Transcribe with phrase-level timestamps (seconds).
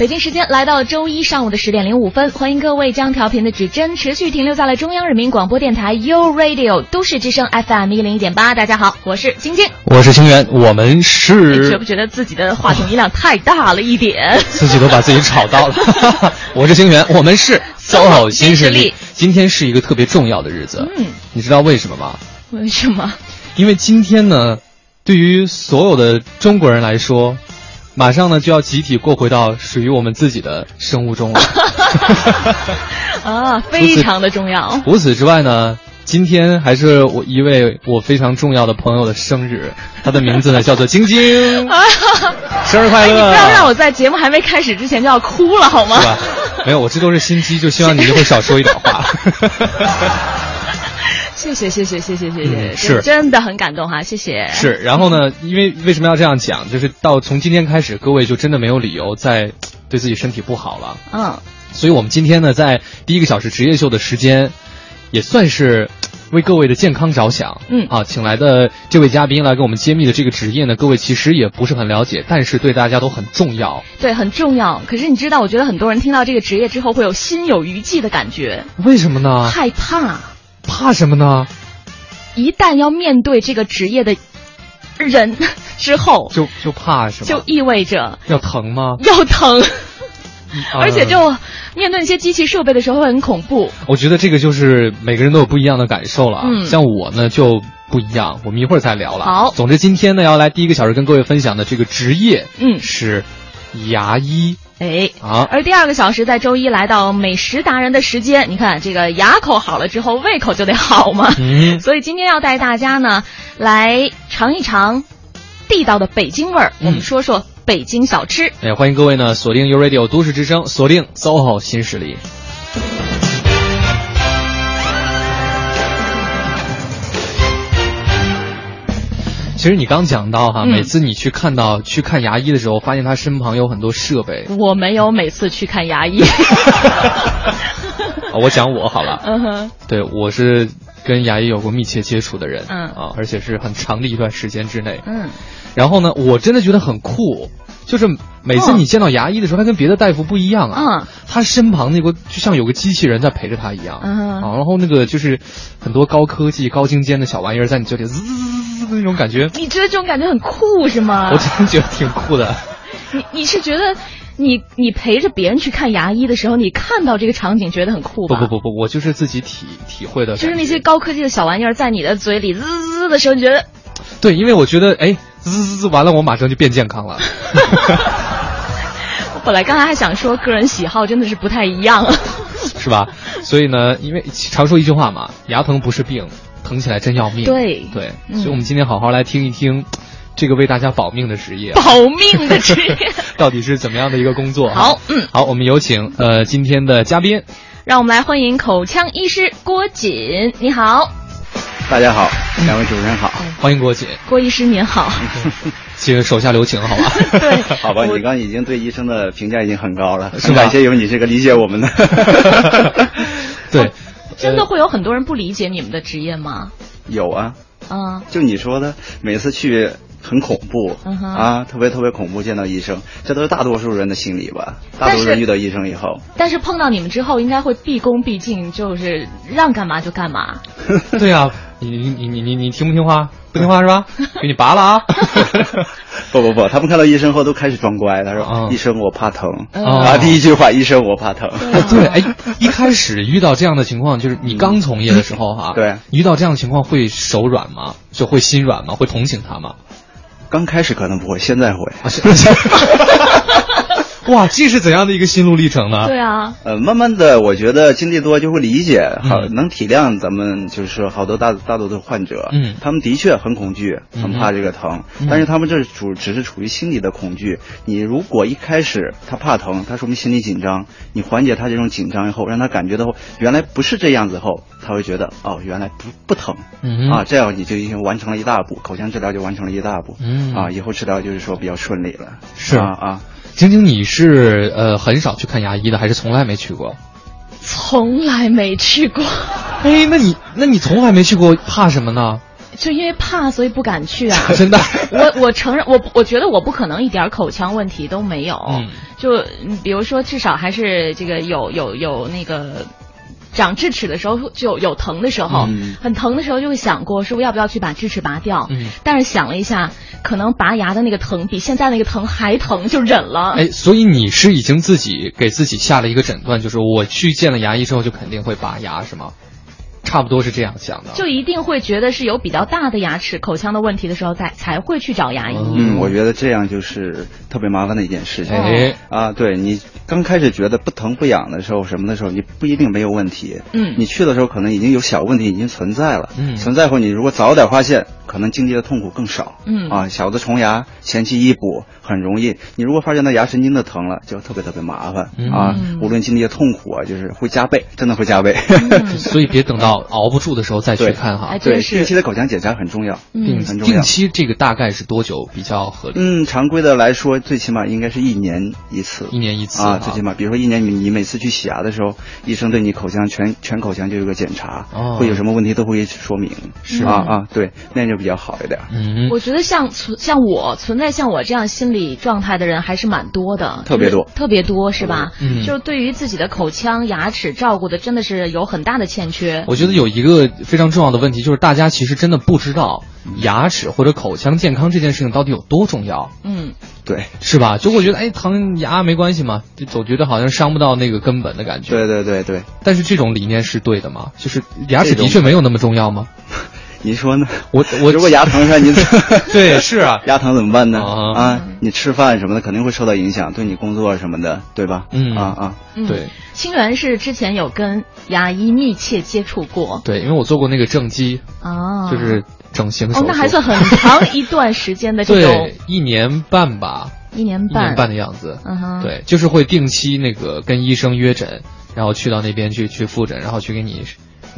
[0.00, 8.54] 北京时间来到周一上午的十点零五分，欢迎各位将调频的指针持续停留在了中央人民广播电台 u Radio 都市之声 FM 一零一点八。
[8.54, 11.68] 大家好，我是晶晶，我是清源，我们是。
[11.68, 14.40] 觉不觉得自己的话筒音量太大了一点？
[14.48, 15.74] 自己都把自己吵到了。
[16.56, 18.94] 我是清源，我们是 SOHO 新势力。
[19.12, 21.04] 今天是一个特别重要的日子，嗯，
[21.34, 22.18] 你知道为什么吗？
[22.52, 23.12] 为什么？
[23.54, 24.56] 因为今天呢，
[25.04, 27.36] 对于所有的中国人来说。
[27.94, 31.40] 马上呢就要集体过回到属于我们自己的生物钟了，
[33.24, 34.80] 啊，非常的重要。
[34.84, 39.72] 除此之外呢，今天还是我一位我非常重要的朋友的生日，
[40.04, 41.68] 他的名字呢叫做晶晶，
[42.64, 43.14] 生日快乐！
[43.14, 46.00] 你不要让我在节目还没开始之前就要哭了好吗？
[46.00, 46.16] 是吧？
[46.66, 49.04] 没有，我这都是心机，就希望你会少说一点话。
[51.40, 54.48] 谢谢谢谢谢谢谢谢，是真的很感动哈，谢谢。
[54.52, 56.70] 是，然后呢，因为为什么要这样讲？
[56.70, 59.52] 就是到从今天开始，各位就真的没有理由再
[59.88, 60.98] 对自己身体不好了。
[61.14, 61.38] 嗯，
[61.72, 64.50] 所以我们今天呢，在第一个小时职业秀的时间，
[65.12, 65.88] 也算是
[66.30, 67.62] 为各位的健康着想。
[67.70, 73.82] 嗯，啊，请来的这位嘉宾来给我们揭秘的这个职业呢，各位其实也不是很了解，但是对大家都很重要。
[73.98, 74.82] 对，很重要。
[74.86, 78.64] 可是你知道，我觉得很多人听到这个职业之后，会有心有余悸的感觉。
[78.84, 79.48] 为什么呢？
[79.48, 80.20] 害怕。
[80.62, 81.46] 怕什么呢？
[82.36, 84.16] 一旦要面对这个职业的
[84.98, 85.36] 人
[85.78, 87.26] 之后，就就怕什么？
[87.26, 88.96] 就意味着要疼吗？
[89.04, 89.62] 要疼，
[90.78, 91.30] 而且就
[91.74, 93.70] 面对那些机器设备的时候会很恐怖。
[93.86, 96.42] 我觉得这个就是每个人都有不一样的感受了。
[96.44, 99.24] 嗯，像我呢就不一样，我们一会儿再聊了。
[99.24, 103.24] 好，总之今天呢要来第一个小时跟各位分享的这个职业，嗯，是
[103.88, 104.56] 牙医。
[104.78, 105.46] 哎，啊。
[105.50, 111.32] 而第二个小时在周一来到美食达人的时间，你看这个牙口好了之后，胃口就得好嘛。
[111.38, 111.78] 嗯。
[111.80, 113.24] 所以今天要带大家呢
[113.58, 115.04] 来尝一尝
[115.68, 118.52] 地道的北京味儿，我们说说北京小吃。
[118.62, 122.16] 哎，欢迎各位呢锁定 u Radio 都市之声，锁定 SOHO 新势力。
[129.60, 134.46] 其实你刚讲到哈，每次你去看到去看牙医的时候，发现他身旁有很多设备。
[134.58, 136.22] 我没有每次去看牙医。
[138.42, 139.20] 我讲我好了。
[139.22, 139.70] 嗯哼。
[139.86, 140.70] 对，我是
[141.04, 142.64] 跟牙医有过密切接触的人。
[142.70, 142.86] 嗯。
[142.86, 145.02] 啊，而且是很长的一段时间之内。
[145.04, 145.28] 嗯。
[145.74, 147.50] 然后呢，我真的觉得很酷，
[147.86, 148.06] 就是
[148.44, 150.80] 每次你见到牙医的时候，他跟别的大夫不一样啊。
[151.00, 151.06] 嗯。
[151.28, 154.00] 他身旁那个就像有个机器人在陪着他一样。
[154.02, 154.42] 嗯。
[154.42, 155.40] 啊，然后那个就是
[155.80, 158.96] 很多高科技、高精尖的小玩意儿在你嘴里滋滋滋。
[158.96, 161.30] 那种感觉，你觉得这种感觉很酷是吗？
[161.32, 162.56] 我真觉得挺酷的。
[163.12, 163.94] 你你是觉得，
[164.36, 168.40] 你你陪着别人去看牙医的时候，你看到这个场景觉得很酷吧？
[168.40, 170.36] 不不不不，我就是自己体体会的。
[170.36, 173.66] 就是那些高科技的小玩意儿在你的嘴里滋滋的时候，你觉得？
[174.20, 177.18] 对，因为我觉得，哎，滋滋滋完了，我马上就变健康了。
[179.34, 182.06] 我本来刚才还想说，个人喜好真的是不太一样，
[182.78, 183.08] 是吧？
[183.42, 186.26] 所以呢，因为常说一句话嘛，牙疼不是病。
[186.62, 187.84] 疼起来真要命，对。
[187.92, 189.84] 对，所以我们今天好好来听一听，
[190.36, 192.96] 这个为大家保命的职业，保命的职业。
[193.36, 194.70] 到底是怎么样的一个工作？
[194.70, 197.42] 好，嗯，好，我们有请呃今天的嘉宾，
[197.84, 201.10] 让我们来欢迎口腔医师郭锦，你好，
[201.90, 202.30] 大家好，
[202.66, 205.10] 两位主持人好，欢迎郭姐，郭医师您好，
[205.98, 206.96] 请手下留情，好。
[206.96, 207.02] 吧？
[207.32, 211.88] 对， 好吧，你刚已经对医生的评价已经很高了，是感谢有你这个理解我们的，
[213.72, 213.90] 对。
[214.36, 216.70] 真的会有很多人不理解你们的职业吗？
[217.08, 217.52] 有啊，
[217.88, 219.90] 啊，就你说的，每次去
[220.22, 224.76] 很恐怖，啊，特别特别恐怖，见到医生，这都是大多数人的心理吧？
[224.98, 230.60] 大多数人遇到医生以后，但是碰到你们之后，应该会毕恭毕敬，就是让干嘛就干嘛。
[231.18, 233.30] 对啊，你你你你你你听不听话？
[233.52, 234.06] 不听话是吧？
[234.40, 235.00] 给你拔了啊！
[236.30, 238.22] 不不不，他们看到医生后都开始装乖。
[238.22, 241.50] 他说：“医生，我怕疼。”啊，第一句话，医生，我怕疼。
[241.90, 242.22] 对，哎，
[242.60, 247.96] 一开始遇到这样的情况，就是你刚从业的时候哈，对，遇到这样的情况会手软吗？
[248.12, 248.94] 就会心软吗？
[248.94, 249.74] 会同情他吗？
[250.50, 251.90] 刚开始可能不会，现在会。
[254.28, 256.06] 哇，这是怎样的一个心路历程呢？
[256.06, 267.58] 对啊，呃，慢慢的，我觉得经历多就会理解，好能体谅咱们就是说好多大大多的患者，嗯，他们的确很恐惧，很怕这个疼，但是他们这处只是处于心理的恐惧。
[267.86, 270.84] 你如果一开始他怕疼，他说明心理紧张，
[271.14, 276.56] 你缓解他这种紧张以后，让他感觉到原来不是这样子后，他会觉得哦，原来不不疼，
[277.10, 282.76] 啊，这样你就已经完成了一大步，口腔治疗就完成了一大步，嗯，啊，以后治疗就是说比较顺利了，是。
[282.76, 283.20] 啊啊。
[283.68, 286.96] 晶晶，你是呃很少去看牙医的，还是从来没去过？
[287.60, 289.22] 从来没去过。
[289.82, 292.40] 哎，那你那你从来没去过，怕什么呢？
[292.78, 294.38] 就因为怕，所以不敢去啊。
[294.56, 294.78] 真的？
[295.12, 298.56] 我我承认，我我觉得我不可能一点口腔问题都没有。
[298.70, 298.88] 嗯。
[299.18, 299.44] 就
[299.82, 302.86] 比如说，至少还是这个有有有那个。
[303.60, 305.68] 长智齿的时候就有疼的时候，
[306.00, 308.66] 很疼的时候就会想过，说要不要去把智齿拔掉？
[308.70, 309.90] 嗯，但是想了一下，
[310.22, 313.52] 可能拔牙的那个疼比现在那个疼还疼，就忍了。
[313.56, 319.32] 哎，所以你是已经自己给自己下了一个诊断，就是我去见了牙医之后就肯定会拔牙，是吗？
[320.02, 325.56] 差不多是这样想的，就一定会觉得是有比较大的牙齿口腔的问题的时候，才才会去找牙医。
[325.56, 328.56] 嗯，我觉得这样就是特别麻烦的一件事情。
[328.56, 329.78] 哎，啊，对你
[330.10, 333.60] 刚开始觉得不疼不痒的时候，什么的时候，你不一定没有问题。
[333.72, 336.30] 嗯，你去的时候可能已经有小问题已经存在了。
[336.36, 339.58] 嗯，存在后你如果早点发现，可能经历的痛苦更少。
[339.66, 345.76] 嗯，啊，小的虫牙前期一补很容易，你如果发现到牙神经的疼了，就特别特别麻烦啊。
[346.02, 348.56] 无论经历的痛苦啊，就是会加倍，真的会加倍。
[349.16, 350.04] 所以别等到。
[350.10, 356.14] 熬不住的时候再去看哈，对，定期的口腔检查很重要，定定期这个大概是多久比较合理？
[356.16, 362.16] 嗯，常规的来说，最起码应该是一年一次，一年一次啊，最起码，比如说一年你你每次去洗牙的时候，
[362.46, 364.86] 医生对你口腔全全口腔就有个检查，
[365.18, 366.50] 会有什么问题都会说明，
[366.82, 368.80] 是啊啊，对，那样就比较好一点。
[368.92, 375.32] 嗯，我觉得像存像我存在像我这样心理状态的人还是蛮多的，特别多，特别多是吧？
[375.40, 379.64] 嗯，就是对于自己的口腔牙齿照顾的真的是有很大的欠缺。
[379.68, 380.48] 我觉得有一个。
[380.64, 383.02] 非常重要的问题就是，大家其实真的不知道
[383.36, 386.30] 牙齿或者口腔健康这件事情到底有多重要。
[386.44, 386.72] 嗯，
[387.04, 387.78] 对，是吧？
[387.78, 391.90] 就会觉得，哎，疼牙没关系嘛，就总觉得好像伤不到那个根本的感觉。
[391.90, 392.62] 对对对对。
[392.82, 394.32] 但是这种理念是对的吗？
[394.38, 396.28] 就是牙齿的确没有那么重要吗？
[397.02, 397.46] 你说呢？
[397.70, 398.92] 我我如果牙疼上，你
[399.54, 401.02] 对是啊，牙疼怎么办呢？
[401.02, 405.06] 啊，你吃饭什么的肯定会受到影响，对你工作什么的，对吧？
[405.10, 405.74] 嗯啊啊，
[406.06, 406.28] 对。
[406.52, 421.62] 清源是之前有跟牙医密切接触过，对，因为我做过那个正畸，啊，就是整形手术，那还算很长一段时间的 这种，一年半吧，一年半，一年半的样子，嗯哼，对，就是会定期那个跟医生约诊，
[421.94, 424.04] 然后去到那边去去复诊，然后去给你。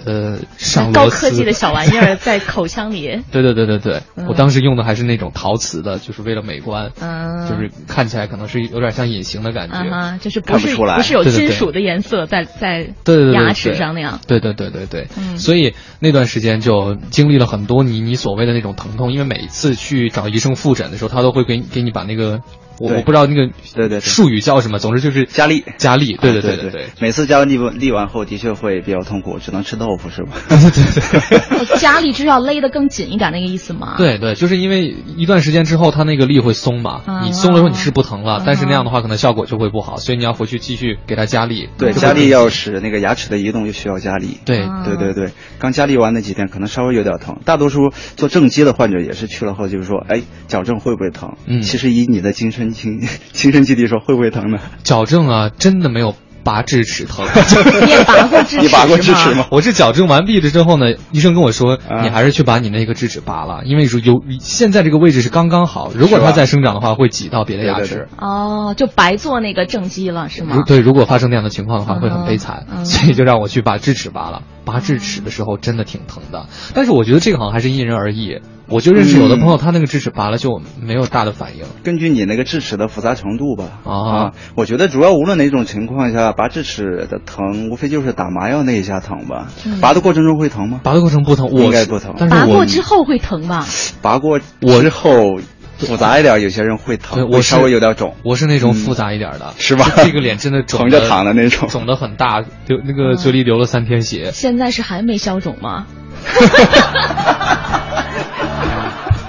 [0.05, 3.23] 呃，上高科技的小玩意儿 在口腔里。
[3.33, 12.89] 对对对对对，我当时用的还是那种陶瓷的，就是为了美观，嗯，就是看起来可能是有点像隐形的感觉，啊，就是不是不是有金属的颜色在在
[13.33, 14.21] 牙齿上那样。
[14.27, 14.83] 对对对对。
[14.93, 15.07] 对，
[15.39, 22.43] 所以那段时间就经历了很多你你所谓的那种疼痛，因为每一次去找医生复诊的时候，他都会给给你把那个。
[22.83, 26.87] 我我不知道那个对对术语叫什么，总之就是加力加力，对对对对对。
[27.01, 30.33] 每次加完力力完后，的确会比较痛苦，只能吃豆腐是吧？
[30.49, 31.79] 对对对。
[31.79, 33.95] 加力就是要勒得更紧一点那个意思吗？
[33.97, 41.69] 对对，就是因为一段时间之后，它那个力会松嘛，你松了之后你是不疼了，但是那样的话可能效果就会不好，所以你要回去继续给它加力。
[41.79, 44.39] 对，加力要使那个牙齿的移动就需要加力。
[44.45, 51.37] 对对对对，刚加力完那几天可能稍微有点疼，大多数做正畸的患者也是去了后就是说，哎，矫正会不会疼？
[51.47, 53.01] 嗯，其实以你的精神情
[53.33, 53.53] 精。
[53.53, 54.59] 神基地说会不会疼呢？
[54.83, 56.15] 矫正啊，真的没有
[56.45, 57.25] 拔智齿疼。
[57.85, 58.63] 你也拔过智齿？
[58.63, 59.47] 你拔过智齿吗？
[59.51, 68.09] 我是矫正完毕了之后呢，医生跟我说，你还是去把你那个智齿拔了，因为说有现在这个位置是刚刚好，如果它再生长的话，会挤到别的牙齿。
[68.19, 70.65] 哦，就白做那个正畸了，是吗？
[70.67, 74.43] 对，如果发生那样的情况的话，会很悲惨，所以就让我去把智齿拔了。
[74.65, 78.41] 拔智齿的时候真的挺疼的，但是我觉得这个好像还是因人而异。
[78.73, 81.65] 我就认识有的朋友，他那个智齿拔了就没有大的反应。
[81.85, 83.65] 根据你那个智齿的复杂程度吧。
[83.85, 89.49] 啊，我觉得主要无论哪种情况下，拔智齿的疼，无非就是打麻药那一下疼吧。
[89.81, 90.81] 拔的过程中会疼吗？
[90.83, 92.15] 拔的过程不疼，应该不疼。
[92.31, 93.67] 拔过之后会疼吧？
[94.01, 95.39] 拔过之后。
[95.79, 98.15] 复杂一点，有些人会疼，我稍微有点肿。
[98.23, 99.85] 我是那种复杂一点的，是吧？
[99.97, 102.39] 这个脸真的肿着躺的那种，肿的很大，
[102.69, 104.31] 流那个嘴里流了三天血。
[104.33, 105.87] 现在是还没消肿吗？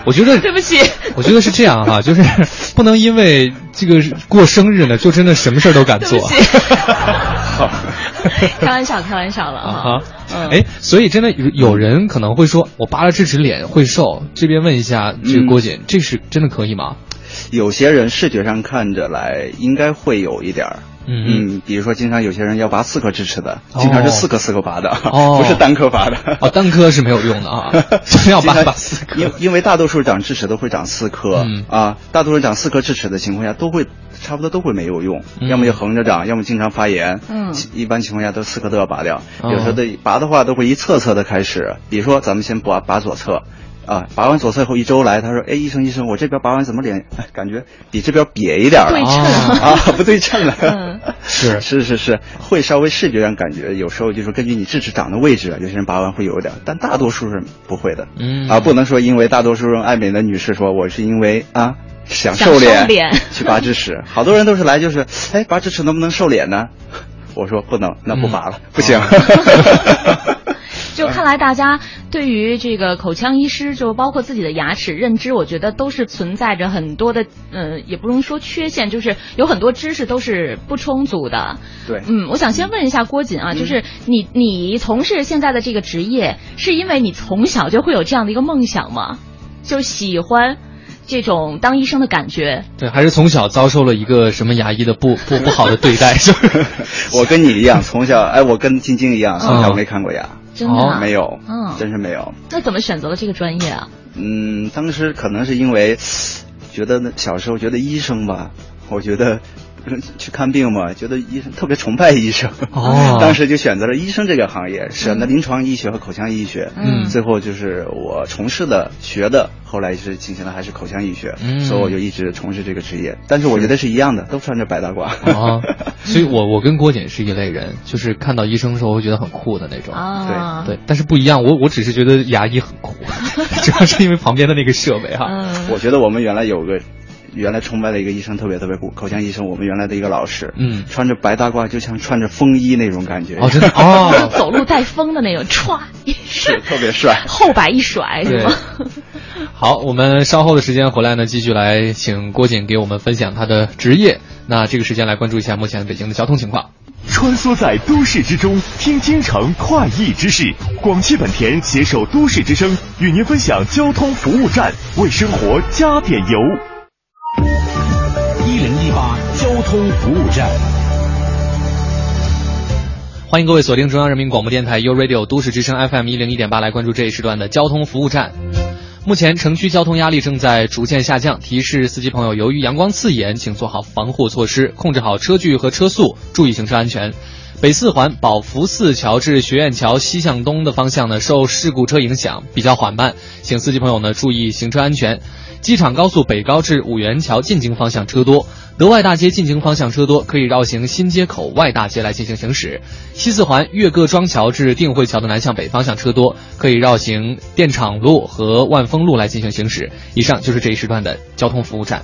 [0.06, 0.78] 我觉得 对不起，
[1.16, 2.24] 我觉得是这样哈， 就是
[2.76, 6.20] 不能因为这个过生日呢，就真的什么事儿都敢做。
[8.60, 10.02] 开玩笑，开玩笑了啊！
[10.52, 14.24] 哎，所以真的有有人可能会说，我扒了智齿脸会瘦。
[14.34, 16.96] 这边问一下这个郭姐，这是真的可以吗？
[17.52, 20.80] 有些人视觉上看着来应该会有一点儿。
[21.06, 24.90] 嗯，比如说，经常有些人要拔四颗智齿的，经常是四颗四颗拔的，
[25.38, 26.38] 不是单颗拔的。
[26.40, 27.72] 哦，单颗是没有用的啊，
[28.30, 29.20] 要拔拔四颗。
[29.20, 33.86] 因因为大多数长智齿都会长四颗啊，大多数长四颗智齿的情况下都会
[34.22, 37.20] 差不多都会没有用，要么就横着长，要么经常发炎。
[37.30, 43.44] 嗯，一般情况下都四颗都要拔掉，有时候的拔的话都会一侧侧的开始，比如说咱们先拔拔左侧。
[43.86, 48.92] 啊，拔完左侧后一周来，他说：“哎，医生医生，我这边拔完怎么脸 感觉比这边瘪一点了？
[48.92, 49.24] 对称
[49.60, 51.00] 啊， 不对称了。
[51.28, 58.08] 是是是是，会稍微视觉上感觉，有时候就是根据你智齿长的位置，有些人拔完会有点，但大多数人不会的。
[58.18, 61.76] 嗯啊，不能说因为大多数人爱美的女士说我是因为啊
[62.06, 62.88] 想瘦脸
[63.32, 66.68] 去拔智齿，好多人都是来就是哎拔智齿能不能瘦脸呢？
[67.36, 69.00] 我说不能，那不拔了，不行。
[70.94, 71.80] 就看来大家
[72.12, 81.58] 对于这个口腔医师，就包括自己的牙齿认知，我觉得都是存在着很多的，呃，也不能说缺陷，就是有很多知识都是不充足的。
[81.88, 89.18] 对，嗯，我想先问一下郭锦啊，就是你你从事现在的这个职业，是因为你从小就会有这样的一个梦想吗？
[89.64, 90.58] 就喜欢
[91.08, 92.66] 这种当医生的感觉？
[92.78, 96.14] 对，还是从小遭受了一个什么牙医的不不不好的对待？
[96.20, 96.66] 就是
[97.18, 100.30] 我跟你一样，从小哎，我跟晶晶一样，从小没看过牙。
[100.54, 102.34] 真的没有，嗯，真是没有。
[102.50, 103.90] 那怎么选择了这个专业啊？
[104.16, 105.98] 嗯，当时可能是因为
[106.72, 108.52] 觉得小时候觉得医生吧，
[108.90, 109.40] 我觉得。
[110.18, 123.18] 去看病嘛，觉得医生特别崇拜医生，哦，当时就选择了医生这个行业，选的临床医学和口腔医学，嗯，最后就是我从事的学的，后来是进行的还是口腔医学，嗯，所以我就一直从事这个职业。
[123.28, 125.02] 但是我觉得是一样的，都穿着白大褂。
[125.02, 125.62] 啊，
[126.04, 130.76] 所以我我跟郭姐是一类人，就是看到医生的时候会觉得很酷的那种，啊，对。
[130.76, 132.96] 对，但是不一样，我我只是觉得牙医很酷，
[133.64, 135.26] 主要是因为旁边的那个设备哈，
[135.70, 136.80] 我觉得我们原来有个。
[137.36, 145.80] 原来崇拜的一个医生特别特别酷，口腔医生，我们原来的一个老师，嗯，穿着白大褂，就像穿着风衣那种感觉，哦，真的 哦，走路带风的那种，歘，
[146.26, 148.52] 是特别帅，后摆一甩，是吗？
[149.54, 154.20] 好，我们稍后的时间回来呢，继续来请郭锦给我们分享他的职业。
[154.46, 156.72] 那这个时间来关注一下目前北京的交通情况。
[157.08, 160.54] 穿梭在都市之中，听京城快意之事。
[160.82, 166.73] 广汽本田携手都市之声，与您分享交通服务站，为生活加点油。
[169.66, 170.50] 通服务站，
[173.28, 178.32] 欢迎各位锁定中央人民广播电台 u Radio 都市之声 FM 一零一点八，来关注这一时段的交通服务站。
[179.06, 187.14] 目前城区交通压力正在逐渐下降，提示司机朋友，由于阳光刺眼，请做好防护措施，控制好车距和车速，注意行车安全。
[187.64, 195.22] 北四环宝福寺桥至学院桥西向东的方向呢，受事故车影响比较缓慢，请司机朋友呢注意行车安全。
[195.62, 202.82] 机场高速北高至五元桥进京方向车多，德外大街进京方向车多，可以绕行新街口外大街来进行行驶。
[203.14, 209.90] 西四环岳各庄桥至定慧桥的南向北方向车多，可以绕行电厂路和万丰路来进行行驶。
[210.16, 212.04] 以上就是这一时段的交通服务站。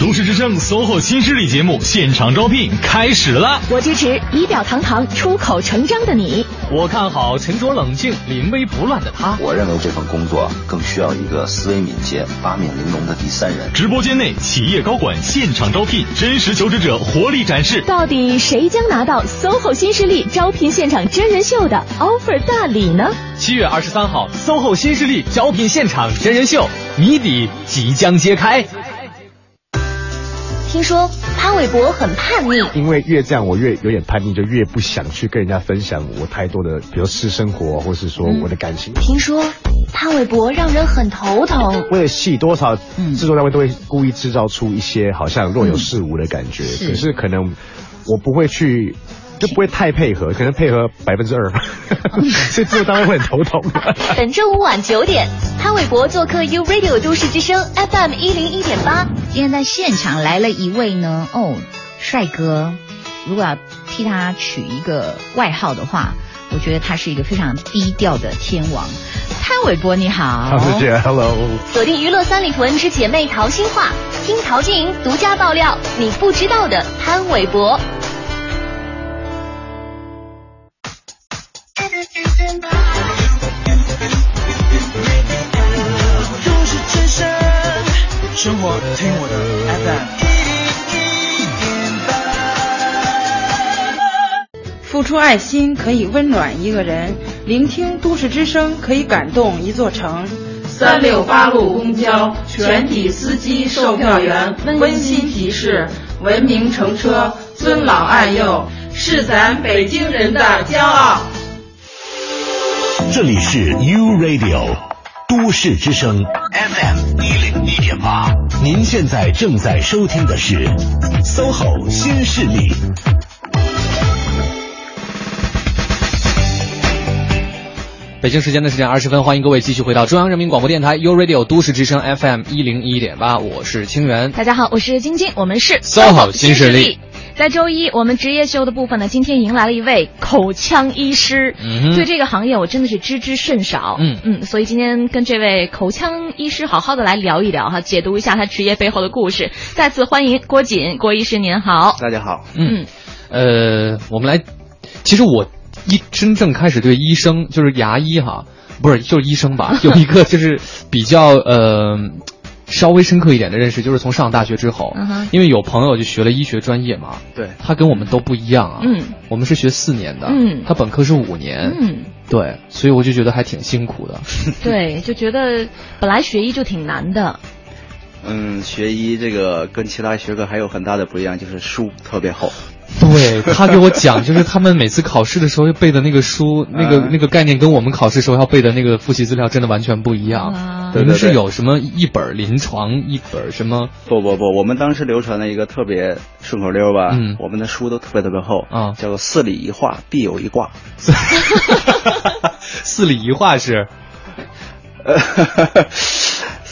[0.00, 9.36] 都市之声 SOHO 新势力节目现场招聘开始了，我支持仪表堂堂、出口成章的你，我看好沉着冷静、临危不乱的他。
[9.40, 13.72] 我认为这份工作更需要一个思维敏捷、八面玲珑的第三人。
[13.74, 14.32] 直播间内。
[14.40, 17.82] 企业高管现场招聘，真实求职者活力展示。
[17.82, 23.10] 到底谁将拿到 SOHO 新势力招聘现场真人秀的 offer 大礼呢？
[23.36, 28.64] 七月二十三号，SOHO 新势力招聘现场真人秀谜底即将揭开。
[30.68, 38.92] 听说潘玮柏很叛逆，因为越这样，我越有点叛逆，就越不想去跟人家分享我太多的，比如私生活，或是说我的感情。
[38.92, 39.42] 听说
[39.94, 47.54] 潘玮柏让人很头疼，为了戏，多少制作单位都会故意制造出一些好像若有似无的感觉，可是可能
[48.06, 48.94] 我不会去。
[49.38, 51.50] 就不会太配合，可能配合百分之二，
[52.50, 53.64] 所以这个单位会很头痛。
[54.16, 55.28] 本周五晚九点，
[55.60, 59.06] 潘玮柏做客 U Radio 都市之声 FM 一零一点八。
[59.32, 61.54] 今天在现场来了一位呢，哦，
[61.98, 62.72] 帅哥。
[63.26, 63.56] 如果要
[63.88, 66.14] 替他取一个外号的话，
[66.50, 68.84] 我觉得他是一个非常低调的天王。
[69.42, 70.48] 潘玮柏，你好。
[70.58, 71.34] 陶姐，Hello。
[71.72, 73.92] 锁定娱乐三里屯之姐妹淘心话，
[74.24, 77.78] 听陶晶莹独家爆料你不知道的潘玮柏。
[88.34, 89.34] 生活，听我的
[89.84, 90.04] FM。
[94.82, 97.14] 付出爱心可以温暖一个人，
[97.44, 100.26] 聆听都市之声可以感动一座城。
[100.66, 105.86] 三六八路公交全体司机、售票员温馨提示：
[106.22, 111.20] 文明乘车，尊老爱幼，是咱北京人的骄傲。
[113.10, 114.76] 这里是 U Radio
[115.28, 118.30] 都市之声 FM 一零一点八，
[118.62, 120.66] 您现在正在收听的是
[121.24, 122.70] SOHO 新势力。
[128.20, 134.32] 北京时间的十点二十分，欢迎各位继续回到中央人民广播电台 U Radio 都市之声 FM 一零一点八，我是清源。
[134.32, 136.98] 大家好，我是晶晶，我们是 SOHO 新势力。
[137.38, 141.54] 在周一，我们职业秀的部分呢，今天迎来了一位口腔医师。
[141.62, 143.96] 嗯，对这个行业我真的是知之甚少。
[144.00, 149.52] 嗯嗯，所以今天跟这位口腔医师好好的来聊一聊哈，解读一下他职业背后的故事。
[149.74, 151.96] 再次欢迎郭锦郭医师，您好。
[152.00, 152.44] 大家好。
[152.56, 152.86] 嗯，
[153.30, 154.42] 呃，我们来，
[155.04, 155.46] 其实我
[155.86, 158.46] 一真正开始对医生，就是牙医哈，
[158.82, 161.98] 不是就是医生吧， 有一个就是比较呃。
[162.68, 164.94] 稍微深刻一点的认识就是从上大学之后，
[165.30, 174.20] 因为有朋友就学了医学专业嘛，对，他跟我们都不一样啊，嗯，我们是学四年的，嗯，他本科是五年，嗯，对，所以我就觉得还挺辛苦的，
[174.62, 175.66] 对，就觉得
[175.98, 177.40] 本来学医就挺难的，
[178.26, 182.52] 嗯，学医这个跟其他学科还有很大的不一样，就是书特别厚。
[183.00, 190.54] 对他给我讲，就是他们每次考试的时候背的那个书， 那个那个概念跟我们考试时候要背的那个复习资料真的完全不一样。
[190.94, 193.88] 你们是有什么一本临床，一本什么？
[194.08, 200.70] 不不不，我们当时流传的一个特别顺口溜吧，嗯我们的书都特别特别厚啊，叫做“四理一画，必有一卦”。
[202.58, 203.86] 四理一画是。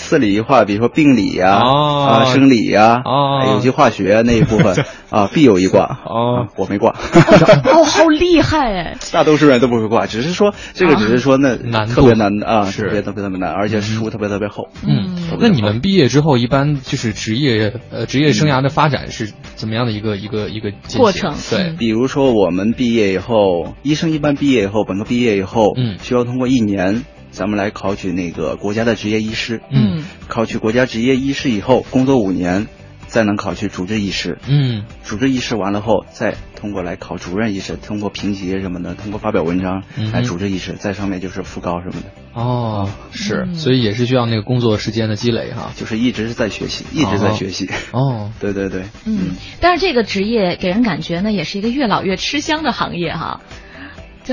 [0.06, 5.98] 四理一化，比如说病理呀、啊生理呀、啊有机化学那一部分 啊，必有一卦。
[6.04, 6.94] 哦，我没挂。
[7.72, 8.96] 哦，好厉害哎！
[9.12, 14.68] 大多数人都不会挂，只是说这个，只是说那难特别难啊，特别特别特别难，而且书特别特别厚。
[14.86, 21.34] 嗯，那你们毕业之后，一般就是职业呃职业生涯的发展是怎么样的一个一个一个过程？
[21.50, 27.04] 对，比如说我们毕业以后，医生一般毕业以后，本科毕业以后，嗯，需要通过一年。
[27.36, 32.66] 咱们来考取那个国家的职业医师，嗯，考取国家职业医师以后，工作五年，
[33.08, 39.82] 再能考取主治医师，嗯，主治医师完了后，再通过来考主任医师，通过评级什么的，通过发表文章
[40.14, 42.08] 来主治医师，在上面就是副高什么的。
[42.32, 47.68] 哦，是，所以也是需要那个工作时间的积累哈，就是一直是在学习，一直在学习。
[47.92, 53.42] 哦， 对对对，嗯，但是这个职业给人感觉呢，也是一个越老越吃香的行业哈。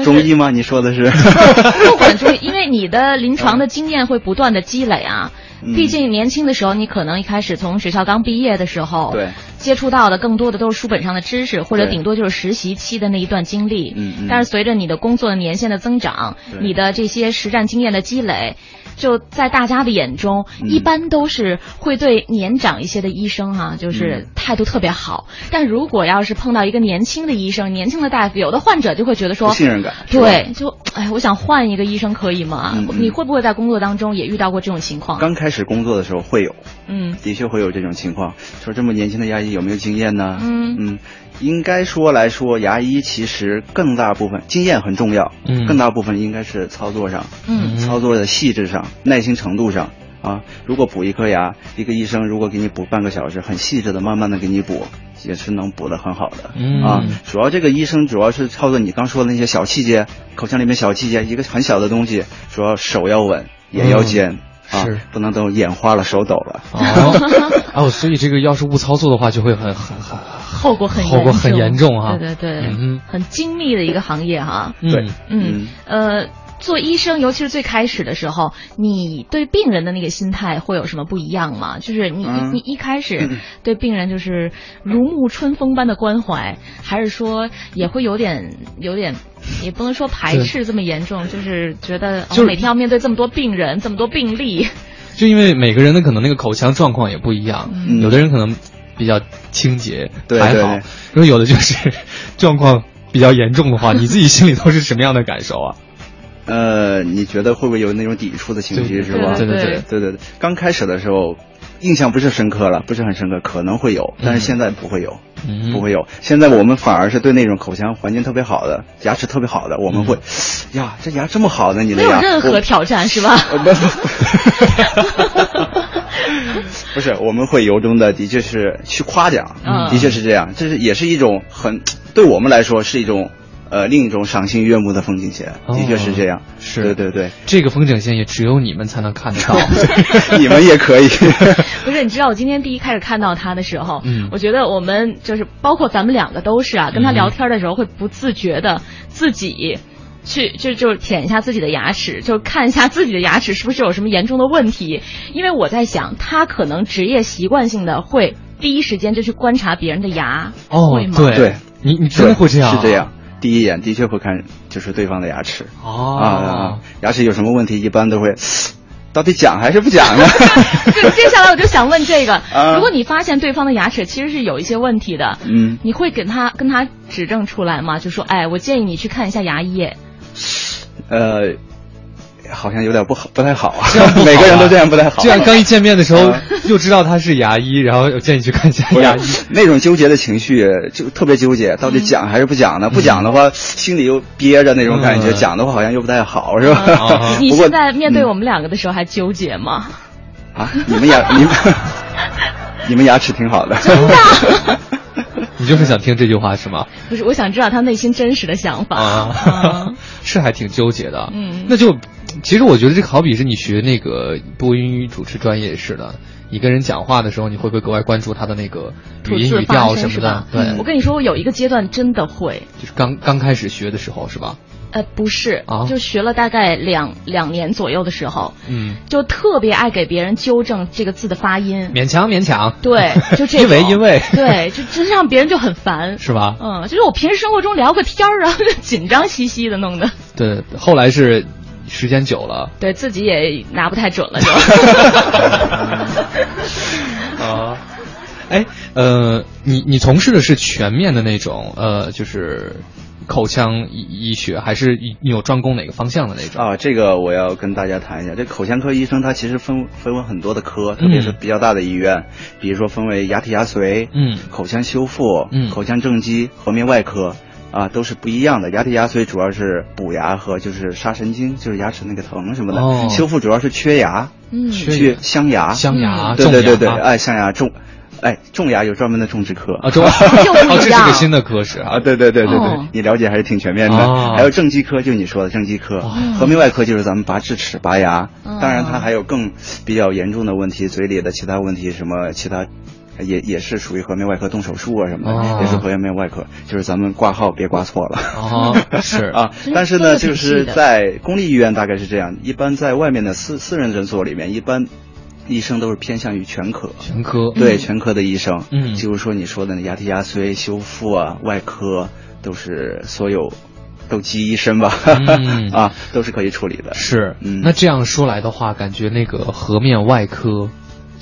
[0.01, 0.49] 中医吗？
[0.49, 1.03] 你说的是？
[1.89, 5.31] 不管中医， 因为你的临床的经验会不断的积累啊。
[5.75, 13.93] 毕竟年轻的时候，你可能一开始从学校刚毕业的时候，对，接触到的更多的都是书本上的知识，或者顶多就是实习期的那一段经历。
[13.95, 14.27] 嗯嗯。
[14.29, 18.57] 但是随着你的工作年限的增长，你的这些实战经验的积累。
[18.95, 25.27] 就在大家的眼中，一般都是会对年长一些的医生哈，就是态度特别好。
[25.51, 29.93] 但如果要是碰到一个年轻的医生、年轻的大夫，有的患者就会觉得说，信任感。
[30.09, 32.73] 对，就哎，我想换一个医生可以吗？
[32.93, 35.19] 你会不会在工作当中也遇到过这种情况？
[35.19, 36.55] 刚开始工作的时候会有，
[36.87, 38.33] 嗯，的确会有这种情况。
[38.63, 40.39] 说这么年轻的牙医有没有经验呢？
[40.41, 40.99] 嗯嗯。
[41.43, 50.41] 应该说来说，牙医其实更大部分经验很重要，嗯，更大部分应该是操作上，嗯，操作的细致上、耐心程度上啊。
[50.65, 54.87] 如果补一颗牙，一个医生如果给你补半个小时，很细致的、慢慢的给你补，
[55.23, 57.03] 也是能补的很好的，嗯啊。
[57.25, 64.39] 主要这个医生主要是操作你刚说的那些小细节，口腔里面小细节，一个很小的东西，主要手要稳，眼要尖。
[64.69, 64.99] 是。
[65.11, 66.61] 不能等眼花了手抖了。
[66.71, 67.61] 哦。
[67.85, 70.17] 哦，所以这个要是误操作的话，就会很很很
[70.63, 72.17] 后果很后果很严重啊！
[72.17, 74.73] 对对对，嗯，很精密的一个行业哈。
[74.81, 75.67] 对，嗯。
[75.85, 76.27] 呃。
[76.63, 81.77] 做医生，尤其是最开始的时候，你对病人的那个心态会有什么不一样吗？
[81.79, 83.29] 就是你你一开始
[83.63, 89.13] 对病人就是如沐春风般的关怀，还是说也会有点有点，
[89.61, 94.65] 也不能说排斥这么严重，就是觉得每天要面对这么多病人，这么多病例。
[95.17, 97.69] 就因为每个人的可能那个口腔状况也不一样，
[98.01, 98.55] 有的人可能
[98.97, 99.19] 比较
[99.51, 100.75] 清洁还好，
[101.13, 101.93] 因为有的就是
[102.37, 105.75] 状况比较严重的话，你自己心里头是什么样的感受啊？
[106.45, 109.33] 呃，你觉得会不会有那种抵触的情绪，是吧？
[109.37, 110.19] 对对对对对对。
[110.39, 111.37] 刚开始的时候，
[111.79, 115.19] 印象不是深刻了，不是很深刻，可能会有，但是现在不会有，
[115.71, 116.05] 不会有。
[116.19, 120.17] 现在我们反而是对那种口腔环境特别好的、牙齿特别好的，我们会，
[120.73, 123.37] 呀，这牙这么好呢，你的牙没有任何挑战是吧？
[126.93, 129.55] 不是，我们会由衷的，的确是去夸奖，
[129.89, 131.81] 的确是这样，这是也是一种很
[132.13, 133.31] 对我们来说是一种。
[133.73, 136.43] 呃，另一种赏心悦目的风景线，的确是这样。
[136.59, 139.57] 是，对对对，这个风景线也只有你们才能看得到，
[140.37, 141.07] 你们也可以。
[141.83, 149.79] 不是，你知道我今天第一开始看到他的时候，嗯，我觉得我们就是包括咱们两个都是啊，跟他聊天的时候会不自觉的自己
[150.23, 155.01] 去就就舔一下自己的牙齿，就看一下自己的牙齿是不是有什么严重的问题。
[155.33, 161.17] 因为我在想，他可能职业习惯性的会第一时间就去观察别人的牙，会吗？
[161.35, 162.69] 对，你你真的会这样？
[162.69, 163.11] 是这样。
[163.43, 168.33] 第一眼的确会看，就是对方的牙齿哦啊，牙齿有什么问题，一般都会，
[169.11, 170.23] 到底讲还是不讲呢？
[170.93, 172.41] 对，接下来我就想问这个：
[172.73, 177.99] 如果你发现对方的牙齿其实是有一些问题的，嗯，你会给他跟他指正出来吗？
[177.99, 179.89] 就说，哎，我建议你去看一下牙医。
[181.09, 181.55] 呃。
[182.53, 183.87] 好像有点不好，不太好啊。
[184.25, 185.21] 每个人都这样不太好。
[185.21, 186.33] 这样刚一见面的时候
[186.65, 189.21] 又知道他是牙医，然后建议去看一下牙医。
[189.49, 192.89] 那种纠结的情绪就特别纠结，到底讲还是不讲呢？
[192.89, 197.37] 不讲的话，心里又憋着那种感觉；讲的话，好像又不太好，是吧？
[197.39, 199.87] 你现在面对我们两个的时候还纠结吗？
[200.55, 201.53] 啊，你们牙，你们
[202.87, 203.75] 你们牙齿挺好的。
[203.77, 204.13] 真的。
[205.57, 206.85] 你就是想听这句话是吗？
[207.09, 208.97] 不是，我想知道他内心真实的想法。
[208.99, 211.31] 啊， 是还挺纠结的。
[211.33, 211.95] 嗯，那就。
[212.43, 216.15] 其实我觉得这好比是你学那个播音主持专业似的，
[216.49, 218.93] 你跟人讲话的时候，你会不会格外关注他的那个
[219.31, 220.45] 语音语调什么的？
[220.51, 224.57] 对，我跟你说，我有一个阶段真的会，就是刚刚开始学的时候，是吧？
[224.91, 236.57] 呃，不是，就学了大概两两年左右的时候，嗯，就特别爱给别人纠正这个字的发音，勉强勉强，对， 就这，因为因为，对，就真让别人就很烦， 是吧？
[236.61, 240.11] 嗯，就是我平时生活中聊个天儿，然后就紧张兮兮的弄的。
[240.35, 241.45] 对，后来是。
[241.87, 244.51] 时间久了，对自己也拿不太准了，就。
[247.43, 247.77] 啊，
[248.49, 252.77] 哎，呃，你你从事的是全面的那种，呃，就是
[253.27, 256.63] 口腔医医学，还是你有专攻哪个方向的那种？
[256.63, 262.25] 啊，这个我要跟大家谈一下，这口腔科医生他其实分分为很多的科，特别是比较大的医院，
[262.59, 267.35] 比如说分为牙体牙髓，嗯，口腔修复，嗯，口腔正畸、颌面外科。
[267.73, 268.69] 啊，都是不一样的。
[268.69, 273.09] 牙体牙髓主要是补牙和就是杀神经，就是牙齿那个疼什么的。
[273.09, 274.29] 修复主要是缺牙，
[274.71, 275.73] 缺镶牙。
[275.73, 277.71] 镶牙，对对对对，哎，镶牙种，
[278.21, 281.99] 哎，种牙有专门的种植科啊，种， 哦，这是个新的科室啊。
[281.99, 283.97] 对对对对对，你了解还是挺全面的。
[284.35, 285.99] 还有正畸科，就你说的正畸科，
[286.39, 288.29] 颌面外科就是咱们拔智齿、拔牙。
[288.43, 289.51] 当然，它还有更
[289.83, 292.67] 比较严重的问题，嘴里的其他问题，什么其他。
[293.23, 298.19] 也也是属于颌面外科动手术啊什么的，也是颌面外科，就是咱们挂号别挂错了。
[298.37, 304.85] 哦， 是啊，但是呢，就是在公立医院大概是这样，一般在外面的私私人诊所里面，一般
[305.47, 306.91] 医生都是偏向于全科。
[306.99, 312.09] 全科对全科的医生，嗯，就是说你说的那牙体牙髓修复啊，外科
[312.41, 313.51] 都是所有
[314.09, 314.93] 都集一身吧，
[315.73, 316.93] 啊，都是可以处理的。
[316.93, 320.69] 是，嗯那这样说来的话，感觉那个颌面外科。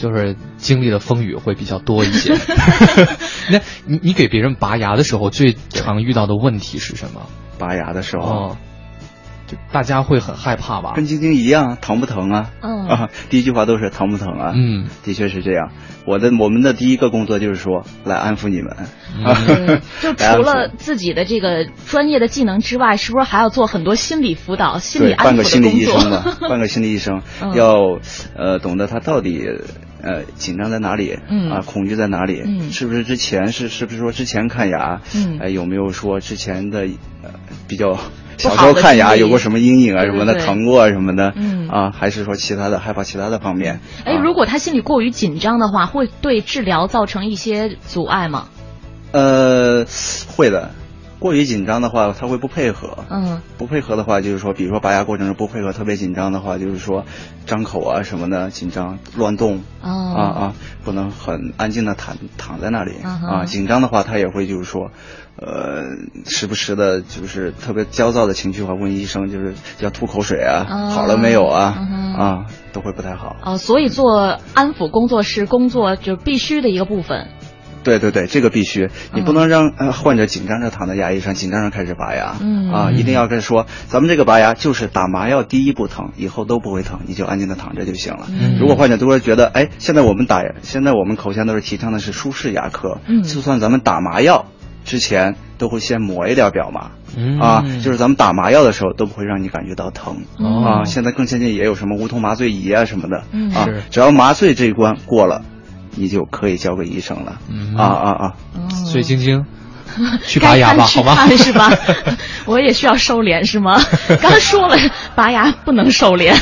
[0.01, 2.33] 就是经历的风雨会比较多一些。
[3.51, 7.27] 那你你给别人拔牙的时候，最常遇到的问题是什么？
[7.59, 8.57] 拔牙的时候。
[9.69, 10.93] 大家会很害怕吧？
[10.95, 12.51] 跟晶晶一样，疼不疼啊？
[12.61, 14.53] 嗯啊， 第一句话都是疼不疼啊？
[14.55, 15.71] 嗯，的确是这样。
[16.07, 18.77] 我的我们的第一个工作就是说来安抚你们。
[19.99, 25.43] 就除了自己的这个专业的技能之外，是不是还要做很多心理辅导、心理安抚的工作？
[25.43, 27.21] 半个心理医生的，半个心理医生
[27.53, 27.99] 要
[28.37, 29.43] 呃懂得他到底
[30.03, 32.41] 呃紧张在哪里，嗯啊恐惧在哪里？
[32.45, 35.01] 嗯，是不是之前是是不是说之前看牙？
[35.15, 36.87] 嗯，哎有没有说之前的
[37.23, 37.29] 呃
[37.67, 37.97] 比较。
[38.37, 43.79] 小时候看牙有过什么阴影啊什么的，疼过什么的，嗯啊，还是说其他的害怕其他的方面？
[44.03, 48.47] 哎，如果他心里过于紧张的话，会对治疗造成一些阻碍吗？
[49.11, 49.85] 呃，
[50.35, 50.71] 会的。
[51.21, 53.05] 过于紧张的话，他会不配合。
[53.09, 57.05] 嗯，不配合的话，就是说，比如说拔牙过程中不配合，特别紧张的话，就是说，
[57.45, 59.61] 张口啊什么的紧张乱动。
[59.81, 60.53] 啊啊，
[60.83, 62.93] 不能很安静的躺躺在那里。
[63.03, 64.89] 啊，紧张的话，他也会就是说，
[65.37, 65.83] 呃，
[66.25, 71.77] 时不时的，就是特别焦躁的情绪，话问医生，就是要吐口水啊，好了没有啊？
[72.17, 73.35] 啊，都会不太好。
[73.45, 77.27] 哦，所以做安抚工作是工作就必须的一个部分。
[77.83, 82.35] 对对对，这个必须，你不能让呃患者紧张着躺在牙医上，紧张着开始拔牙，
[82.71, 88.27] 啊，一定要跟说，咱们这个拔牙就是打麻药第一步疼，以后都不会疼，你就安静的躺着就行了。
[88.59, 94.45] 如果患者都是觉得，哎，现在我们打，现在我们口腔都是提倡的是舒适牙科，就算咱们打麻药。
[94.83, 96.89] 之前都会先抹一点表麻，
[97.39, 100.85] 啊，就是咱们打麻药的时候都不会让你感觉到疼啊。
[100.85, 103.17] 现在更先进，也有什么无痛麻醉仪啊什么的
[103.53, 105.43] 啊，只要麻醉这一关过了，
[105.95, 107.37] 你就可以交给医生了
[107.77, 108.33] 啊啊啊！
[108.85, 109.45] 所以晶晶。
[110.25, 111.27] 去拔牙吧，好吧？
[111.35, 111.69] 是吧？
[112.47, 113.77] 我也需要收敛是吗？
[114.21, 114.77] 刚说了，
[115.15, 116.33] 拔牙不能收敛。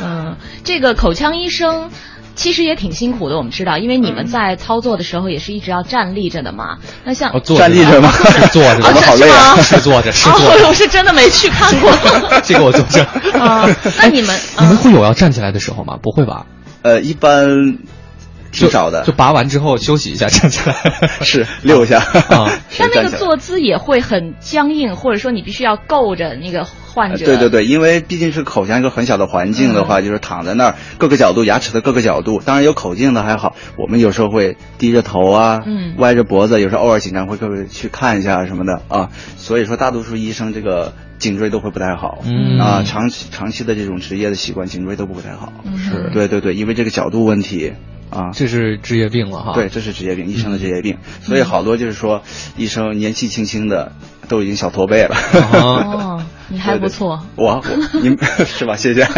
[0.00, 1.90] 嗯，这个口腔医生
[2.36, 6.78] 其实也挺辛苦的，我们知道，因为你们在操作的时候也是一直要站立着的嘛。
[7.02, 8.12] 那像站立着吗？
[8.52, 9.56] 坐着，我们好累啊！
[9.60, 10.68] 是坐着，是坐着。
[10.68, 11.90] 我是真的没去看过。
[12.44, 13.02] 这个我坐着。
[13.40, 15.98] 啊，那你们你们会有要站起来的时候吗？
[16.00, 16.46] 不会吧？
[16.82, 17.76] 呃，一般。
[18.60, 20.74] 挺少的，就拔完之后休息一下，站起来
[21.22, 22.50] 是溜一下啊。
[22.78, 27.24] 但那个坐姿也会很僵硬，或者说你必须要够着那个患者。
[27.24, 33.56] 对对对，因为毕竟是口腔一个很小的环境的话，就是躺在那儿，各个角度牙齿的各个角度，当然有口径的还好。
[33.76, 39.10] 我们有时候会低着头啊，嗯，歪着脖子，有时候偶尔紧张会各位去看一下什么的啊。
[39.36, 45.52] 所以说，大多数医生这个颈椎都会不太好，嗯啊，长期长期的这种职业的习惯，颈椎都不会太好。
[45.76, 47.72] 是对对对，因为这个角度问题。
[48.10, 49.52] 啊，这是职业病了哈。
[49.54, 50.98] 对，这是职业病，医生的职业病。
[51.22, 52.22] 所以好多就是说，
[52.56, 53.92] 医生年纪轻轻的
[54.28, 55.16] 都已经小驼背了。
[55.52, 57.24] 哦，你还不错。
[57.36, 57.62] 我，
[58.02, 58.76] 您 是吧？
[58.76, 59.04] 谢谢。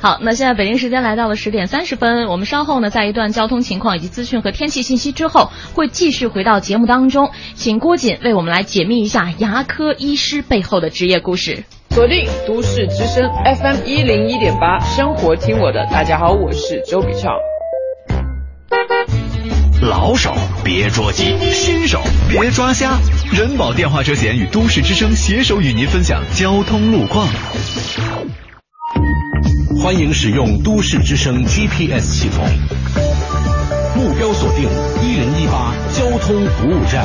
[0.00, 11.64] 好，那现在北京时间来到了十点三十分，我们稍后呢，在一段交通情况以及资讯和天气信息之后，会继续回到节目当中，请郭瑾为我们来解密一下牙科医师背后的职业故事。
[11.98, 13.28] 锁定都市之声
[13.60, 15.84] FM 一零一点八，生活听我的。
[15.90, 17.32] 大家好，我是周笔畅。
[19.82, 20.32] 老手
[20.62, 22.96] 别捉急，新手别抓瞎。
[23.32, 27.26] 人保电话车险与都市之声携手与您分享交通路况。
[29.82, 32.44] 欢迎使用都市之声 GPS 系统，
[33.96, 34.68] 目标锁定
[35.02, 37.04] 一零一八交通服务站。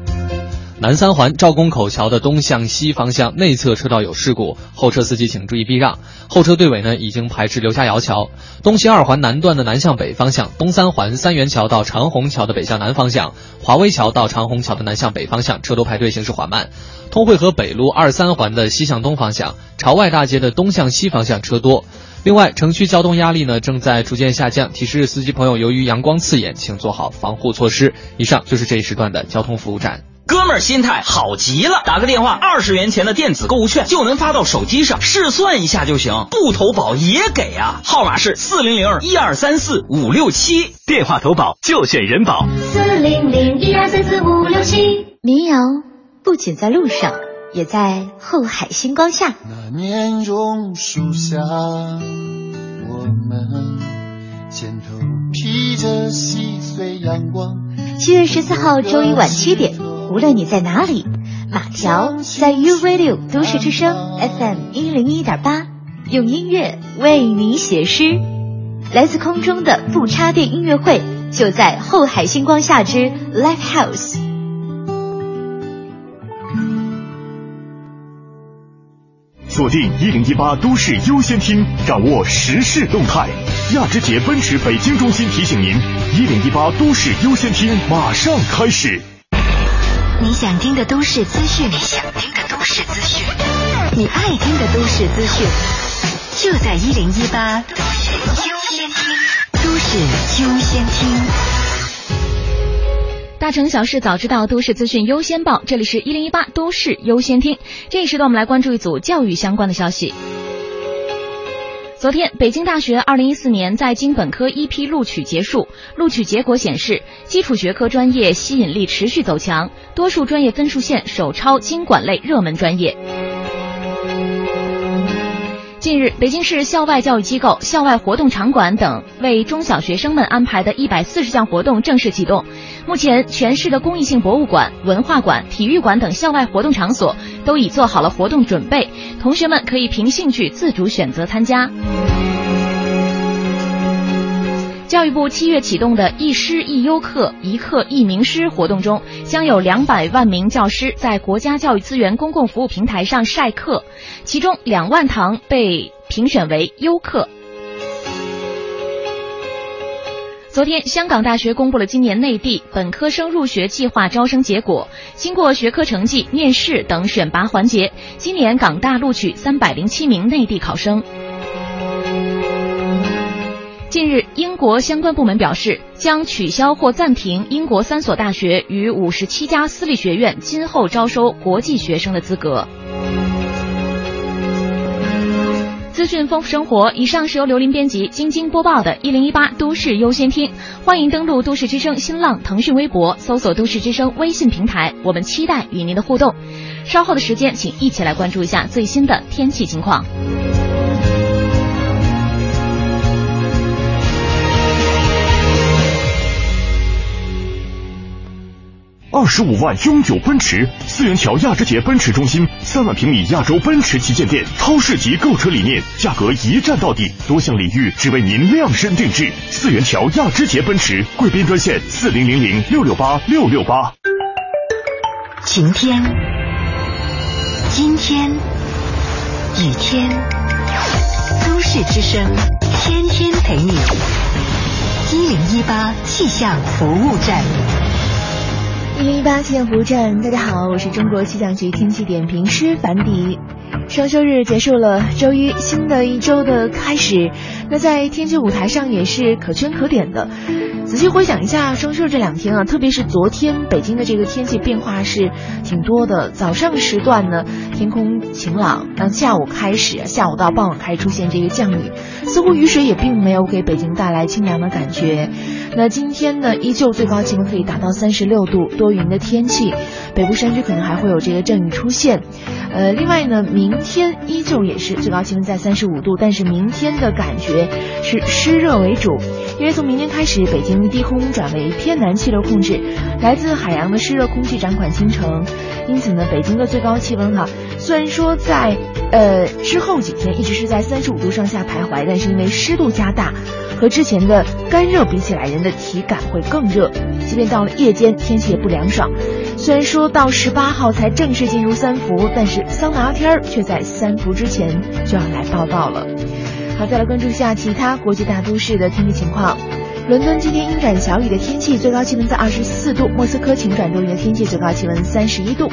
[0.81, 5.99] 南三环赵公口桥的东向西方向内侧车道有事故，后车司机请注意避让。
[6.27, 8.31] 后车队尾呢已经排至刘家窑桥。
[8.63, 16.71] 东西二环南段的南向北方向，东三环三元桥到长虹桥的北向南方向，华威桥到长虹桥的南向北方向车多排队，行驶缓慢。
[17.11, 21.85] 通惠河北路二三环的西向东方向，朝外大街的东向西方向车多。
[22.23, 27.93] 另外，城区交通压力呢正在逐渐下降，提示司机朋友，由于阳光刺眼，请做好防护措施。
[28.17, 30.05] 以上就是这一时段的交通服务站。
[30.27, 37.81] 哥们儿心态好极了，打个电话，二十元钱的电子购物券就能发到手机上，试算一下就行，不投保也给啊。
[37.83, 42.47] 号码是四零零一二三四五六七，电话投保就选人保。
[42.71, 45.57] 四零零一二三四五六七，民谣
[46.23, 47.13] 不仅在路上。
[47.53, 49.35] 也在后海星光下。
[49.43, 53.77] 那年榕树下，我们
[54.49, 54.97] 肩头
[55.33, 57.57] 披着细碎阳光。
[57.99, 59.73] 七月十四号周一晚七点，
[60.11, 61.05] 无论你在哪里，
[61.49, 65.67] 马条在 U Radio 都市之声 FM 一零一点八，
[66.09, 68.19] 用音乐为你写诗。
[68.93, 74.17] 来自空中的不插电音乐会，就在后海星光下之 Live House。
[79.47, 83.29] 锁定一零一八都市优先听，掌握时事动态。
[83.75, 85.69] 亚之杰奔驰北京中心提醒您：
[86.17, 88.99] 一零一八都市优先听马上开始。
[90.21, 93.25] 你想听的都市资讯，你想听的都市资讯，
[93.97, 95.47] 你爱听的都市资讯，
[96.37, 98.13] 就在一零一八都市
[98.47, 99.15] 优先听。
[99.53, 99.97] 都市
[100.43, 101.09] 优先听。
[103.39, 105.63] 大城小事早知道，都市资讯优先报。
[105.65, 107.57] 这里是一零一八都市优先听。
[107.89, 110.13] 这一时段，我们来关注一组教育相关的消息。
[112.01, 122.97] 昨天，北京大学二零一四年在京本科一批录取结束，录取结果显示，基础学科专业吸引力持续走强，多数专业分数线首超经管类热门专业。
[125.81, 132.45] 近日，北京市校外教育机构、校外活动场馆等为中小学生们安排的一百四十项活动正式启动。
[132.85, 137.15] 目前，全市的公益性博物馆、文化馆、体育馆等校外活动场所
[137.45, 141.67] 都已做好了活动准备，同学们可以凭兴趣自主选择参加。
[144.91, 153.85] 教育部七月启动的“一师一优课，一课一名师”活动中，将有两百万名教师在国家教育资源公共服务平台上晒课，
[154.25, 157.29] 其中两万堂被评选为优课。
[160.49, 171.01] 昨天，香港大学公布了今年内地本科生入学计划招生结果，经过学科成绩、面试等选拔环节，今年港大录取三百零七名内地考生。
[173.91, 182.65] 近日，英国相关部门表示，将取消或暂停英国三所大学与五十七家私立学院今后招收国际学生的资格。
[185.91, 190.51] 资讯丰富生活，以上是由刘林编辑、晶晶播报的《一零一八都市优先听》，
[190.85, 196.33] 欢迎登录都市之声新浪、腾讯微博，搜索“都市之声”微信平台，我们期待与您的互动。
[196.85, 200.05] 稍后的时间，请一起来关注一下最新的天气情况。
[209.13, 219.29] 二十五万永久奔驰，四元桥亚之杰奔驰中心，三万平米亚洲奔驰旗舰店，超市级购车理念，价格一站到底，多项礼遇只为您量身定制。
[219.49, 223.91] 四元桥亚之杰奔驰贵宾专线四零零零六六八六六八。
[225.43, 226.01] 晴天，
[227.77, 230.09] 阴天，雨天，
[231.45, 232.33] 都市之声，
[232.81, 233.73] 天天陪你。
[235.11, 237.43] 一零一八气象服务站。
[238.99, 243.39] 一零一八气象服务站，大家好，我是中国气象局天气点评师樊迪。
[243.87, 247.31] 双休日结束了，周一新的一周的开始，
[247.69, 250.29] 那在天气舞台上也是可圈可点的。
[250.85, 255.31] 仔细回想一下双休这两天啊，特别是昨天，北京的这个天气变化是
[255.63, 256.31] 挺多的。
[256.31, 261.91] 早上时段呢，天空晴朗，那下午开始，下午到傍晚开始出现这个降雨，
[262.25, 265.29] 似乎雨水也并没有给北京带来清凉的感觉。
[265.73, 269.73] 那今天呢，依旧最高气温可以达到三十六度，多云的天气，
[270.13, 272.21] 北部山区可能还会有这个阵雨出现。
[272.73, 277.69] 呃，另外呢，明天依旧也是最高气温在三十五度，但是明天的感觉
[278.03, 279.17] 是湿热为主，
[279.59, 282.79] 因为从明天开始，北京低空转为偏南气流控制，
[283.21, 285.45] 来自海洋的湿热空气掌管京城，
[285.87, 287.47] 因此呢，北京的最高气温哈，
[287.81, 288.77] 虽然说在
[289.11, 293.33] 呃之后几天一直是在三十五度上下徘徊，但是因为湿度加大。
[293.79, 296.91] 和之前的干热比起来，人的体感会更热。
[297.27, 299.09] 即便到了夜间，天气也不凉爽。
[299.57, 306.05] 虽然说到十八号才正式进入三伏，但是桑拿天儿却在三伏之前就要来报道了。
[306.77, 309.57] 好，再来关注一下其他国际大都市的天气情况。
[310.11, 315.71] 伦敦今天阴转小雨的天气，最高气温在二十四度；莫斯科晴转多云的天气，最高气温三十一度。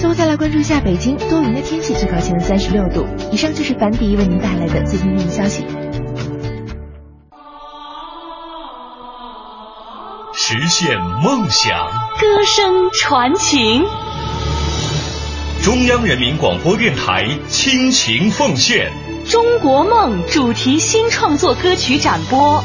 [0.00, 3.04] 最后再来关注一下北京多云的天气，最高气温三十六度。
[3.30, 5.66] 以上就是樊迪为您带来的最新天气消息。
[10.32, 11.86] 实现梦想，
[12.18, 13.84] 歌声传情。
[15.62, 18.90] 中央人民广播电台倾情奉献
[19.30, 22.64] 《中国梦》主题新创作歌曲展播。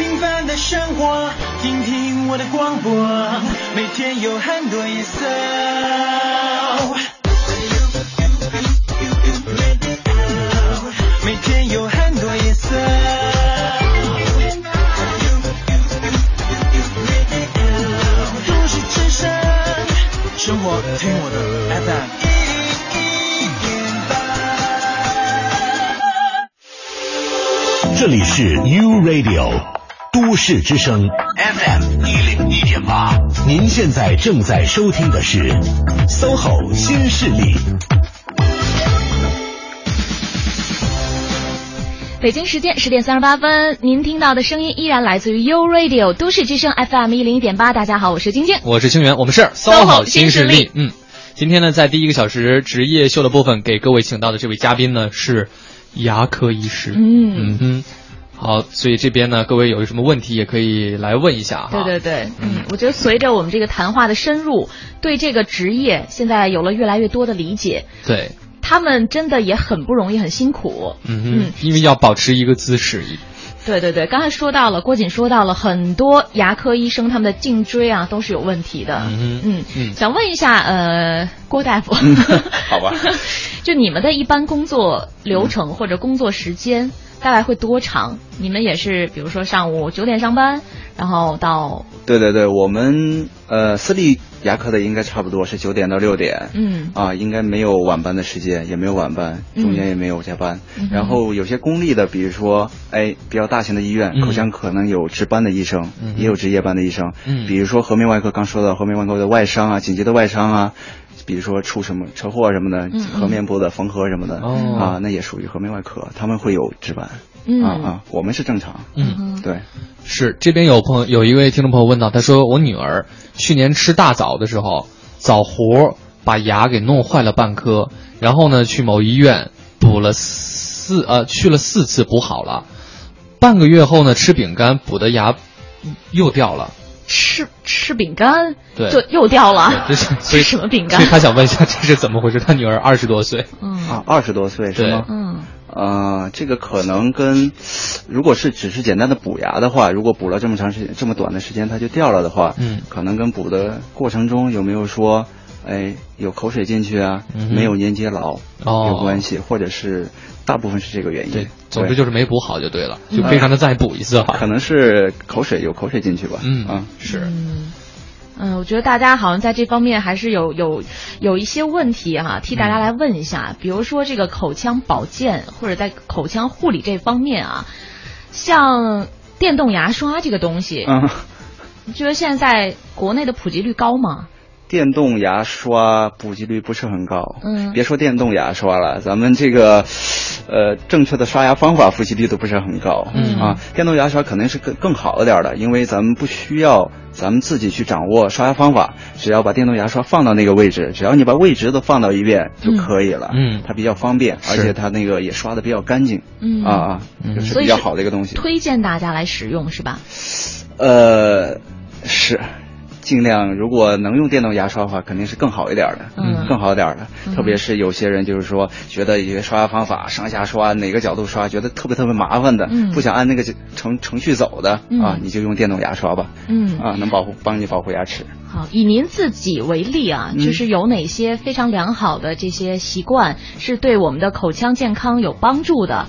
[0.00, 1.28] 平凡的生活，
[1.60, 2.90] 听听我的广播，
[3.76, 5.26] 每天有很多颜色。
[11.22, 12.74] 每天有很多颜色。
[20.38, 21.36] 生活听我的
[21.84, 22.08] FM
[28.00, 29.60] 这里是 U Radio
[30.30, 35.50] 都市之声 FM 一零一点八，您现在正在收听的是
[36.06, 37.56] SOHO 新势力。
[42.20, 47.72] 北京时间十点三十八分，您听到的声音依然来自于 U Radio 都市之声 FM 一零一点八。
[47.72, 50.70] 大家好，我是晶晶，我是清源，我们是 SOHO 新势力。
[50.74, 50.92] 嗯，
[51.34, 55.48] 今天呢，在第一个小时职业秀的部分，给各位请到的这位嘉宾呢是
[55.94, 56.92] 牙科医师。
[56.92, 57.84] 嗯嗯哼，
[58.40, 61.84] 好，所以这边呢，各位有什么问题也可以来问一下哈。
[61.84, 64.68] 对对对，嗯，我觉得随着我们这个谈话的深入，
[65.00, 67.84] 对这个职业现在有了越来越多的理解。
[68.06, 68.32] 对。
[68.62, 70.94] 他们真的也很不容易，很辛苦。
[71.04, 73.02] 嗯嗯，因为要保持一个姿势。
[73.66, 79.02] 对对对，刚才说到了，郭锦说到了很多牙科医生他们的颈椎啊都是有问题的。
[79.08, 81.94] 嗯嗯嗯，想问一下，呃，郭大夫，
[82.70, 82.94] 好吧，
[83.64, 88.18] 就你们的一般工作流程或者工作时间大概会多长？
[88.38, 90.60] 你们也是，比如说上午九点上班。
[90.96, 100.60] 然后到对对对，我们呃私立牙科的应该差不多是九点到六点，嗯啊，应该没有晚班的时间，也没有晚班，中间也没有加班。
[100.90, 107.14] 然后有些公立的，比如说哎比较大型的医院，口腔可能有值班的医生，也有值夜班的医生。
[107.24, 110.72] 嗯，比如说颌面外科刚说的颌面外科的外伤啊，紧急的外伤啊。
[111.30, 112.88] 比如说出什么车祸什么的，
[113.20, 114.40] 颌面部的缝合什么的
[114.76, 117.08] 啊，那也属于颌面外科，他们会有值班
[117.62, 118.80] 啊啊，我们是正常。
[118.96, 119.60] 嗯，对，
[120.02, 123.06] 是这边有朋友有一位听众朋友问到，他说我女儿
[123.36, 132.64] 去年吃大枣的时候，枣核把牙给弄坏了半颗，然后呢去某医院补了四呃去了四次补好了，
[133.38, 135.36] 半个月后呢吃饼干补的牙
[136.10, 136.72] 又掉了。
[137.10, 139.84] 吃吃饼干，对，就又掉了。
[139.88, 141.00] 这是 所以什么饼干？
[141.00, 142.38] 所以他想问一下，这是怎么回事？
[142.38, 145.04] 他女儿二十多岁，嗯啊，二十多岁是吗？
[145.08, 147.50] 嗯，呃，这个可能跟，
[148.08, 155.26] 如果是只是简单的补牙的话，如果补了这么长时间，这么短的时间它就掉了的话，嗯，可能跟补的过程中有没有说，
[155.66, 160.06] 哎，有口水进去啊，没有粘接牢有关系，或者是。
[160.50, 164.34] 大部分是这个原因，对，总之就是没补好就对了，就非常的再补一次哈。
[164.36, 166.66] 可能是口水有口水进去吧，嗯。
[166.66, 166.84] 啊。
[166.98, 167.30] 是，
[168.36, 170.82] 嗯，我觉得大家好像在这方面还是有有
[171.20, 177.64] 有一些问题哈，替大家来问一下，比如说这个口腔保健或者在口腔护理这方面啊，
[178.32, 179.06] 像
[179.38, 181.08] 电动牙刷这个东西，嗯，
[181.84, 184.26] 你觉得现在国内的普及率高吗？
[184.70, 189.84] 电动牙刷普及率不是很高，嗯，别说电动牙刷了，咱们这个，
[190.46, 193.34] 呃，正确的刷牙方法普及率都不是很高，嗯。
[193.40, 206.62] 啊，电动牙刷肯定是更更好一点的，因为咱们不需要咱们自己去掌握刷牙方法，只要把电动牙刷放到那个位置，只要你把位置都放到一遍就可以了，嗯，它比较方便，而且它那个也刷的比较干净，嗯。
[206.64, 207.00] 啊啊，
[207.34, 209.98] 就是比较好的一个东西，推荐大家来使用是吧？
[210.76, 211.58] 呃，
[212.04, 212.38] 是。
[213.00, 217.06] 尽量，如果能用电动牙刷的话，肯定是更好一点的，嗯，更好点的。
[217.34, 223.42] 特别是有些人就是说，觉得一些刷牙方法上下刷哪个角度刷，觉得特别特别麻烦的，不想按那个
[223.74, 228.24] 程程序走的啊，你就用电动牙刷吧，嗯，啊，能保护帮你保护牙齿。
[228.46, 236.06] 好，以您自己为例啊，就是有哪些非常良好的这些习惯是对我们的口腔健康有帮助的？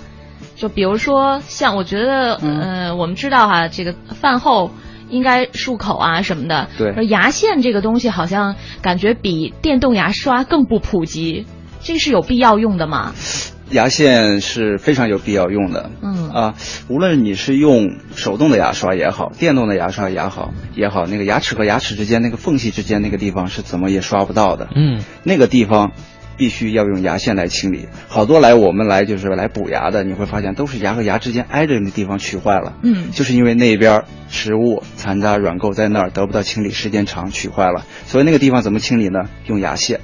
[0.55, 4.71] 就比如说，像我觉得，嗯，我们知道哈，这个饭后。
[5.11, 6.69] 应该漱口啊什么的。
[6.77, 7.05] 对。
[7.05, 11.45] 牙线这个东西好像感觉比电动牙刷更不普及，
[11.81, 13.13] 这个是有必要用的吗？
[13.69, 15.91] 牙线是非常有必要用的。
[16.01, 16.29] 嗯。
[16.31, 16.55] 啊，
[16.87, 24.69] 无论你是用手动的牙刷也好，电动的牙刷也好也好，那个牙齿和牙齿之间那个缝隙之间那个地方是怎么也刷不到的。
[24.75, 25.01] 嗯。
[25.23, 25.91] 那个地方。
[26.41, 39.29] 必须要用牙线来清理，好多来我们来就是来补牙的，你会发现都是牙和牙之间挨着的地方龋坏了，嗯，就是因为那边食物残渣软垢在那儿得不到清理，时间长龋坏了，所以那个地方怎么清理呢？
[39.45, 39.99] 用牙线，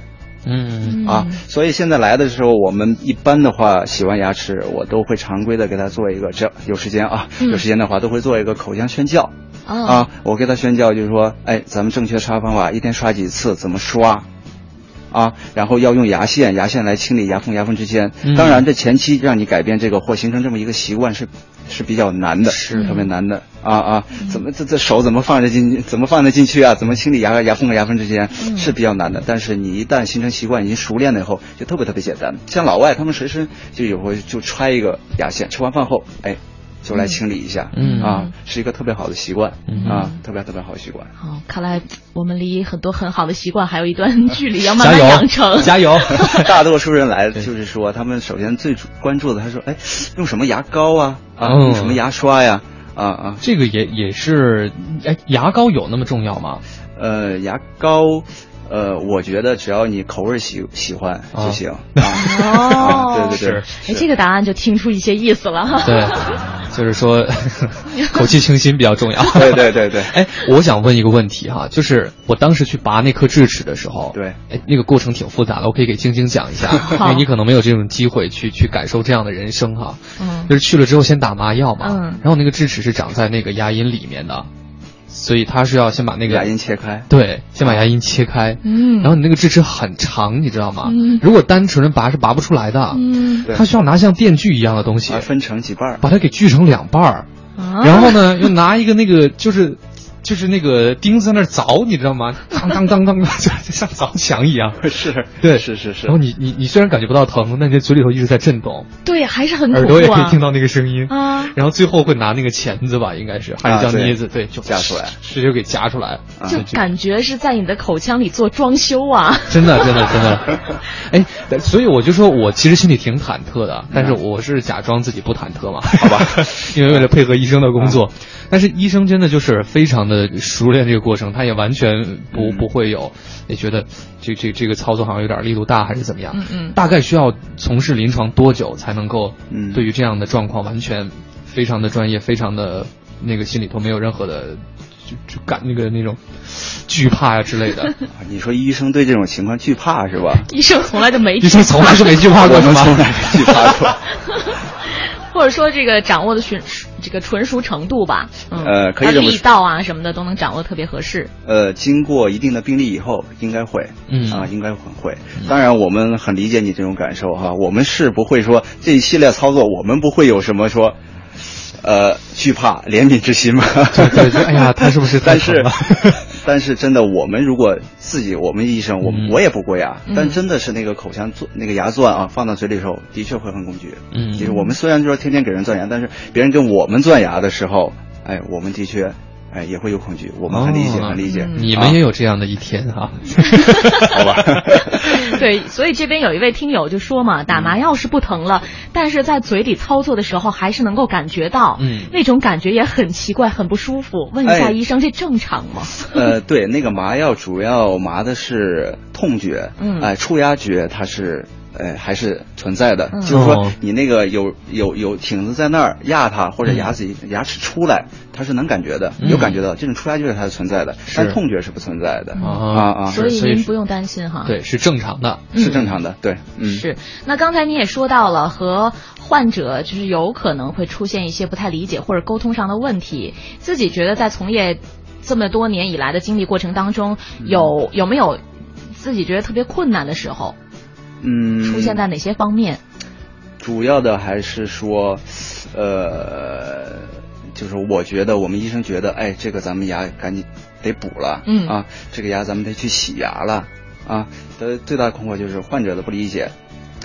[0.46, 1.04] 嗯。
[1.08, 9.32] 啊，所以现在来的时候，我们一般的话洗完牙齿，我都会常规的给他做一个，只要有时间啊，有时间的话都会做一个口腔宣教，
[9.66, 14.22] 啊，我给他宣教就是说，哎，咱们正确刷方法，一天刷几次，怎么刷。
[15.12, 18.12] 啊，然后要用牙线，牙线来清理牙缝牙缝之间。
[18.36, 21.28] 当然，这前期让你改变这个或形成这么一个习惯是
[21.68, 24.04] 是比较难的，是特别难的啊啊！
[24.30, 25.82] 怎么这这手怎么放得进？
[25.82, 26.74] 怎么放得进去啊？
[26.74, 29.22] 怎么清理牙牙缝和牙缝之间是比较难的。
[29.26, 32.36] 但是你一旦形成习惯，已经熟练了以后，就特别特别简单。
[32.46, 36.36] 像老外他们随身就有会就揣一个牙线，吃完饭后，哎。
[36.82, 39.52] 就来清理一下，嗯啊，是一个特别好的习惯，
[39.88, 41.06] 啊，特别特别好的习惯。
[41.14, 41.82] 好，看来
[42.14, 45.60] 我们离很多很好的习惯还有一段 距离，要慢慢养成。
[45.62, 45.98] 加油！
[46.46, 49.76] 大多数人来就是说，他们首先最关注的，他说，哎，
[50.16, 51.18] 用什么牙膏啊？
[51.36, 52.62] 啊，用什么牙刷呀？
[52.94, 54.72] 啊啊，这个也也是，
[55.04, 56.58] 哎，牙膏有那么重要吗？
[57.00, 58.24] 呃，牙膏。
[58.70, 61.70] 呃，我觉得只要你口味喜喜欢就行。
[61.94, 65.82] 哦，对对对，哎，这个答案就听出一些意思了哈。
[65.86, 66.06] 对，
[66.76, 67.26] 就是说
[68.12, 69.22] 口气清新比较重要。
[69.38, 70.02] 对对对对。
[70.02, 79.98] 哎，我想问一个问题哈，就是我当时去拔那颗智齿的时候，对，哎，那个过程挺复杂的，我可以给晶晶讲一下， 因为你可能没有这种机会去去感受这样的人生哈。
[80.20, 80.46] 嗯。
[80.48, 84.44] 就是去了之后先打麻药嘛，嗯，然后那个智齿是长在那个牙龈里面的。
[85.08, 90.84] 所以他是要先把那个牙龈切开，对，先把牙龈切开，嗯，然后你那个智齿很长，你知道吗？
[90.88, 99.76] 嗯，如果单纯的拔是拔不出来的，嗯，他需要拿像电锯一样的东西，分成几半，把它给锯成两半儿，然后呢，又拿一个那个就是。
[100.28, 102.34] 就是那个钉子在那凿，你知道吗？
[102.50, 103.24] 当当当当，就
[103.72, 104.74] 像凿墙一样。
[104.90, 106.06] 是，对，是是是。
[106.06, 108.84] 然后你你你虽然感觉不到疼，但你嘴里头一直在震动。
[109.06, 111.48] 对，还是很耳朵也可以听到那个声音啊。
[111.54, 119.40] 然后最后会拿那个钳子吧，应该是还是叫镊子，对，就夹出来，直接给夹出来，就感觉是在你的口腔里做装修啊。
[119.48, 120.60] 真的，真的，真的。
[121.50, 126.26] 哎，所以我就说我其实心里挺忐忑的，但是我是假装自己不忐忑嘛，好吧？
[126.76, 128.12] 因为为了配合医生的工作。
[128.50, 133.12] 但是医生真的就是非常的熟练这个过程，他也完全不不会有，
[133.46, 133.84] 也觉得
[134.20, 136.34] 这这这个操作好像有点力度大还是怎么样？
[136.36, 136.72] 嗯嗯。
[136.74, 139.34] 大概需要从事临床多久才能够
[139.74, 141.10] 对于这样的状况完全
[141.44, 142.86] 非常的专业，非常的
[143.22, 144.56] 那个心里头没有任何的
[145.06, 146.16] 就就感那个那种
[146.86, 147.94] 惧怕呀之类的？
[148.28, 150.32] 你说医生对这种情况惧怕是吧？
[150.52, 153.88] 医生从来就没医生从来就没惧怕过，从来没惧怕过。
[155.38, 156.60] 或者说这个掌握的纯
[157.00, 161.30] 这个纯熟程度吧，呃，可以力道啊什么的都能掌握特别合适。
[161.46, 165.16] 呃，经过一定的病例以后，应该会，嗯啊，应该很会。
[165.48, 170.94] 当然，我们很理解你这种感受哈，我们是不会说这一系列操作，我们不会有什么说。
[171.82, 173.64] 呃，惧怕、怜悯之心嘛？
[173.94, 175.20] 对对对，哎呀，他是不是？
[175.24, 175.64] 但是，
[176.44, 183.94] 但是真的，我们如果自己，我们医生，我我也不过牙，但真的是那个口腔做那个牙钻啊，放到嘴里的时候，的确会很恐惧。
[184.14, 187.92] 嗯，就是我们虽然说天天给人钻牙，但是别人跟我们钻牙的时候，
[188.24, 189.12] 哎，我们的确。
[189.50, 191.48] 哎，也会有恐惧，我们很理解，很理解。
[191.56, 193.10] 你们也有这样的一天哈，
[194.10, 194.44] 好吧？
[195.40, 198.62] 对，所以这边有一位听友就说嘛，打麻药是不疼了，
[198.92, 204.30] 但是在嘴里操作的时候还是能够感觉到，嗯，那种感觉也很奇怪，很不舒服。
[204.32, 205.82] 问一下医生，这正常吗？
[206.14, 211.46] 呃，对，那个麻药主要麻的是痛觉，嗯，哎，触压觉它是。
[211.76, 223.04] 哎，还是存在的，就是说你那个有有有挺子在那儿压它，或者牙齿牙齿出来，它是能感觉的，有感觉到这种出牙觉它是存在的，但痛觉是不存在的啊。
[223.04, 226.96] 啊，所以您不用担心哈，对，是正常的，是正常的，对，嗯，是。
[227.26, 234.80] 那刚才你也说到了和患者就是有可能会出现一些不太理解或者沟通上的问题，自己觉得在从业
[235.22, 238.38] 这么多年以来的经历过程当中，有有没有
[238.92, 240.54] 自己觉得特别困难的时候？
[241.22, 242.78] 嗯，出现在哪些方面？
[243.58, 245.18] 主要的还是说，
[245.74, 247.00] 呃，
[247.54, 250.44] 就是我觉得我们医生觉得，哎，这个咱们牙赶紧
[250.82, 253.66] 得补了，嗯啊，这个牙咱们得去洗牙了，
[254.06, 254.26] 啊，
[254.58, 256.50] 的最大的困惑就是患者的不理解，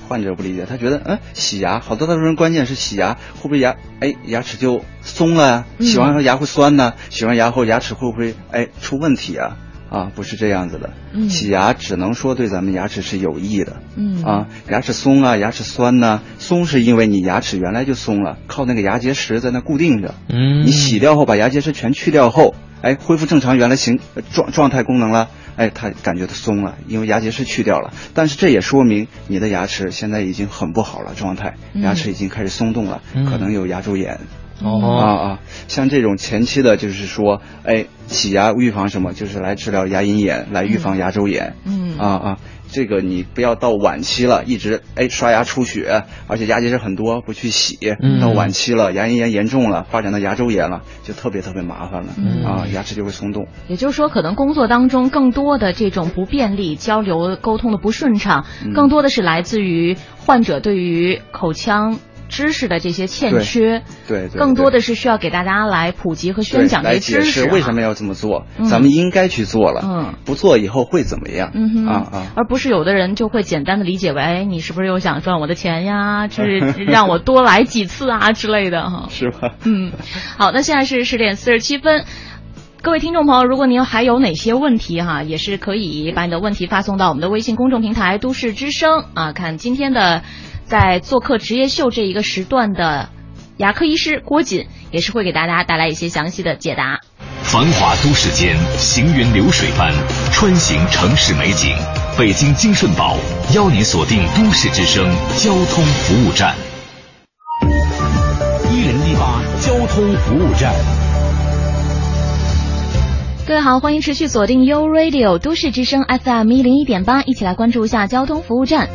[0.08, 5.66] 患者不理解，他觉得，嗯，洗牙，好多多人关键是洗牙会不会牙，哎，牙齿就松了呀？
[5.80, 6.94] 洗完后牙会酸呢？
[7.10, 9.58] 洗完牙后牙齿会不会哎出问题啊？
[9.94, 10.90] 啊，不是这样子的，
[11.30, 14.24] 洗牙只能说对咱们牙齿是有益的，嗯。
[14.24, 24.00] 啊，牙齿松啊，牙齿酸呢，松是因为你牙齿原来就松了，靠那个牙结石在那固定着，嗯，你洗掉后把牙结石全去掉后，哎，恢复正常原来形
[24.32, 34.20] 状状态功能了，哎，它感觉它松了，因为牙结石去掉了，但是这也说明你的牙齿现在已经很不好了，状态，牙齿已经开始松动了，可能有牙周炎。
[34.62, 41.56] 哦啊啊，像这种前期的，就是说，哎，洗牙预防什么，就是来治疗牙龈炎，来预防牙周炎。
[41.66, 42.38] 嗯啊啊，
[42.72, 47.78] 这个你不要到晚期了，一直哎刷牙出血，而且牙结石很多不去洗，
[48.22, 52.14] 到晚期了，牙龈炎严重了，发展到牙周炎了，就特别特别麻烦了。
[52.18, 53.48] 嗯啊，牙齿就会松动。
[53.68, 61.98] 也就是说，可能工作当中更多的这种不便利，交流沟通的不顺畅，更多的是来自于患者对于口腔。
[62.34, 67.44] 知识的这些欠缺，对，更多的是需要给大家来普及和宣讲这些知识。
[67.48, 68.48] 为什么要这么做？
[68.68, 69.82] 咱们应该去做了。
[69.84, 71.52] 嗯，不做以后会怎么样？
[71.54, 72.28] 嗯哼啊啊！
[72.36, 76.28] 而不是有的人就会简单的理解为，哎，你是不是又想赚我的钱呀？
[76.28, 76.58] 就是
[76.88, 79.06] 让我多来几次啊之类的哈。
[79.14, 79.52] 是吧？
[79.64, 79.92] 嗯，
[80.40, 82.06] 好，那现在是十点四十七分，
[82.82, 90.24] 各位听众朋友，如果您还有哪些问题哈，也是可以把你的问题发送到我们的微信公众平台“都市之声”啊，看今天的。
[90.66, 93.10] 在做客职业秀这一个时段的
[93.58, 97.02] 牙科医师郭锦，也是会给大家带来一些详细的解答。
[97.42, 99.94] 繁华都市间，行云流水般
[100.32, 101.76] 穿行城市美景。
[102.18, 103.18] 北京金顺宝
[103.54, 105.06] 邀您锁定都市之声
[105.38, 106.56] 交通服务站。
[108.72, 110.74] 一零一八交通服务站。
[113.46, 118.90] 各位好，欢迎持续锁定 U Radio 都市之声 FM 一零一点八，一起来关注一下交通服务站。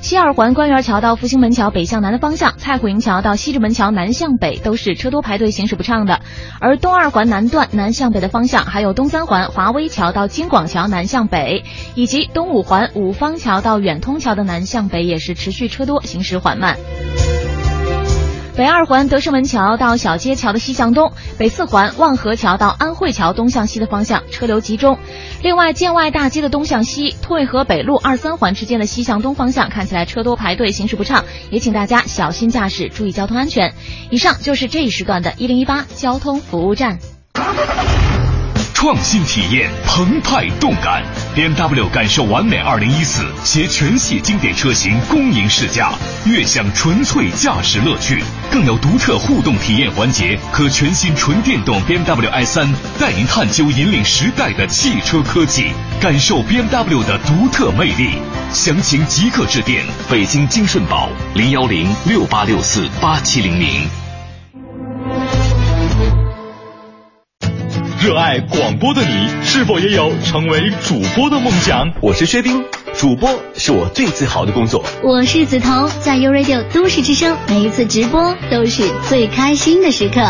[0.00, 6.20] 西二环官园桥到复兴门桥北向南的方向，蔡虎营桥到西直门桥南向北都是车多排队，行驶不畅的。
[6.60, 16.78] 而东二环南段南向北的方向，还有东三环华威桥到京广桥南向北，以及东五环五方桥到远通桥的南向北也是持续车多，行驶缓慢。
[18.58, 24.98] 北二环德胜门桥到小街桥的西向东，北四环望河桥到安慧桥东向西的方向车流集中。
[25.44, 33.74] 另外，建外大街的东向西，退河北路二三环之间的西向东方向看起来车多排队，行驶不畅，也请大家小心驾驶，注意交通安全。
[34.10, 36.98] 以上就是这一时段的一零一八交通服务站。
[38.78, 41.02] 创新体验，澎湃动感
[41.34, 45.90] ，B M W 感受完美二零一四携全系经典车型恭迎试驾，
[46.24, 48.22] 悦享纯粹驾驶乐趣，
[48.52, 58.12] 更有独特互动体验环节和全新纯电动 B M W i 三，带您探究引领时代的汽车科技，感受 B M W 的独特魅力。
[58.52, 64.07] 详情即刻致电北京金顺宝零幺零六八六四八七零零。
[68.00, 71.92] 热爱广播的你，是否也有成为主播的梦想？
[72.00, 72.64] 我是薛冰，
[72.96, 74.84] 主播是我最自豪的工作。
[75.02, 80.20] 我是梓潼，在 u Radio 都市之声，每一次直播都是最开心的时刻。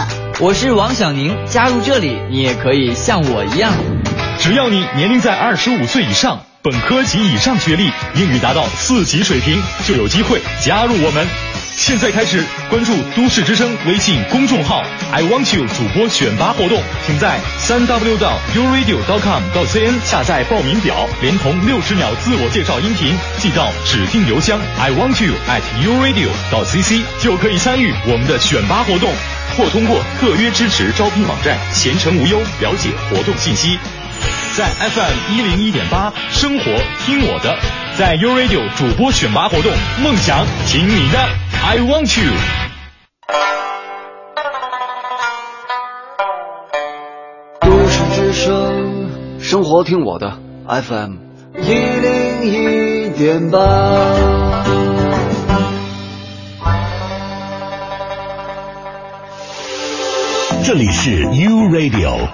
[0.41, 3.75] 我是王小宁，加入这里，你也可以像我一样，
[4.39, 11.27] 只要你年龄在二十五岁以上，本科及以上学历，英语达到四级水平，就有机会加入我们。
[11.79, 26.65] 现在开始关注都市之声微信公众号，I want you 主播选拔活动，请在三 w 到 uradio.com 到 cn 下载报名表，连同六十秒自我介绍音频寄到指定邮箱 I want you at uradio 到
[26.65, 29.09] cc 就可以参与我们的选拔活动，
[29.57, 33.79] 或通过特约支持招聘网站前程无忧了解活动信息。
[34.57, 36.65] 在 FM 一零一点八，生活
[37.07, 37.57] 听我的，
[37.99, 39.73] 在 u radio 主播选拔活动，
[40.05, 41.19] 梦想听你的。
[41.61, 42.33] I want you。
[47.61, 50.39] 都市之声，生活听我的
[50.69, 51.15] FM
[51.61, 53.59] 一零一点八。
[60.65, 62.29] 这里是 U Radio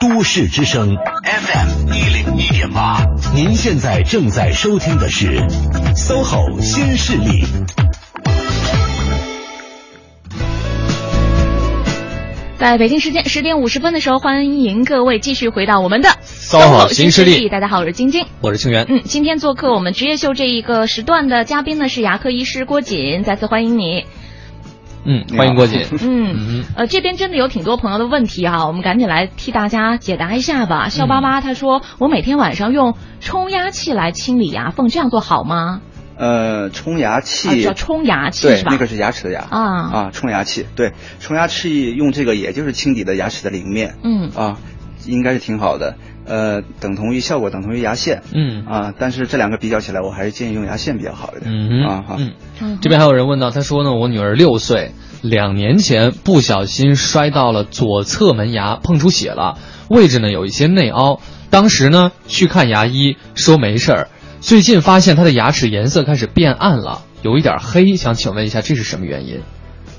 [0.00, 5.40] 都市之声 FM 一零一点八，您现在正在收听的是
[5.96, 7.44] SOHO 新势力。
[12.58, 17.48] 在北京时间十点五十分的时候，欢迎各位继续回到我们的 SOHO 新势力。
[17.48, 18.86] 大家好，我是晶晶，我是清源。
[18.88, 24.04] 嗯，今天做客我们职业秀这一个时段的嘉宾呢是牙科医师郭锦，再次欢迎你。
[25.10, 25.86] 嗯，欢迎郭姐。
[26.02, 30.90] 嗯，呃，这边真的有挺多朋友的问题哈，我们赶紧来替大家解答一下吧。
[30.90, 35.80] 笑巴巴他说，我每天晚上用冲压器来清理牙缝，这样做好吗？
[36.18, 37.62] 呃，冲牙器。
[37.62, 38.70] 叫冲牙器是吧？
[38.70, 39.46] 对，那个是牙齿的牙。
[39.48, 39.90] 啊。
[39.90, 40.66] 啊，冲牙器。
[40.76, 44.28] 对，冲牙器用这个也就是清理的牙齿的鳞面，嗯。
[44.36, 44.58] 啊，
[45.06, 45.96] 应该是挺好的，
[46.26, 54.92] 呃，等同于效果等同于牙线，嗯啊，但是这两个比较起来，我还是建议用牙线比较好一点，嗯啊好，嗯，这边还有人问到，他说呢，我女儿六岁，
[55.22, 59.58] 两年前不小心摔到了左侧门牙，碰出血了，
[59.88, 64.08] 位置呢有一些内凹，当时呢去看牙医说没事儿。
[64.40, 69.40] 最近发现她的牙齿颜色开始变暗了，有一点黑，想请问一下这是什么原因？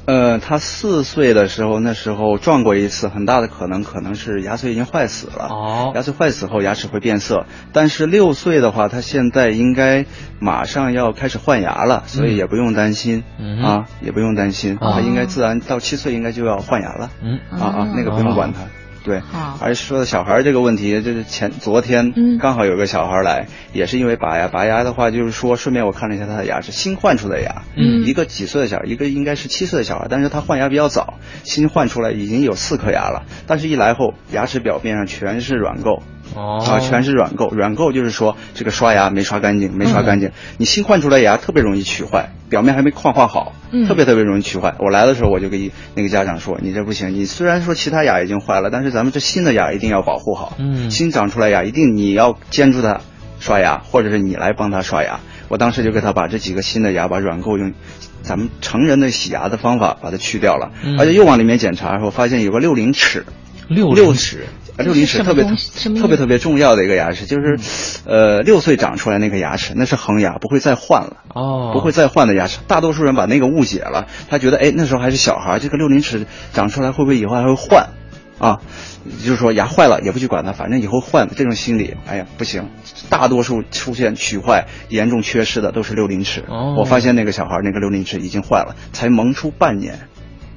[0.10, 5.46] 呃，他四岁的时候，那时候撞过一次，很大的可能可能是牙髓已经坏死了。
[5.50, 10.08] 哦，牙髓坏死后牙齿会变色，但是六岁的话，他现在应该
[10.40, 13.24] 马上要开始换牙了，所以也不用担心
[13.62, 17.12] 啊，也不用担心，他应该自然到七岁应该就要换牙了。
[17.22, 18.62] 嗯啊啊，那个不用管他。
[19.04, 19.22] 对，
[19.62, 24.48] 而说到小孩这个问题，就是前昨天刚好有个小孩来，也是因为拔牙。
[24.48, 36.02] 拔牙的话，就是说顺便我看了一下他的牙齿，新换出的牙，一个几岁的小孩，一个应该是七岁的小孩，但是他换牙比较早，新换出来已经有四颗牙了，但是一来后牙齿表面上全是软垢。
[36.36, 40.32] 哦，啊，全是软垢，软垢就是说这个刷牙没刷干净，没刷干净。
[40.58, 43.54] 你新换出来牙特别容易龋坏，表面还没矿化好，
[43.88, 44.76] 特别特别容易龋坏。
[44.80, 50.56] 我来的时候我就跟那个家长说，你这不行，你虽然说其他牙已经坏了，但是咱们这新的牙一定要保护好。
[50.60, 53.02] 嗯，新长出来牙一定你要监住它
[53.40, 55.20] 刷牙，或者是你来帮他刷牙。
[55.48, 57.74] 我当时就给他把这几个新的牙，把软垢用
[58.22, 63.26] 咱们成人的洗牙的方法把它去掉了，而且又往里面检查，我发现有个六龄齿，
[63.68, 64.14] 六六
[64.84, 64.90] 齿。
[64.90, 67.60] 六龄齿特别特别特别重要的一个牙齿，就是，
[68.06, 71.18] 呃，六岁长出来那个牙齿，那是恒牙，不会再换了。
[71.34, 72.60] 哦，不会再换的牙齿。
[72.68, 77.90] 大多数人把那个误解了，他觉得，哎，那时候还是小孩，这个六龄齿长出来会不会以后还会换？
[78.40, 78.60] 啊，
[79.24, 81.28] 就是说牙坏了也不去管它，反正以后换。
[81.36, 82.70] 这种心理，哎呀，不行。
[83.10, 86.46] 大多数出现龋坏、严重缺失的都是六龄齿。
[86.48, 90.00] 哦，我发现那个小孩那个六龄齿已经坏了，才萌出半年。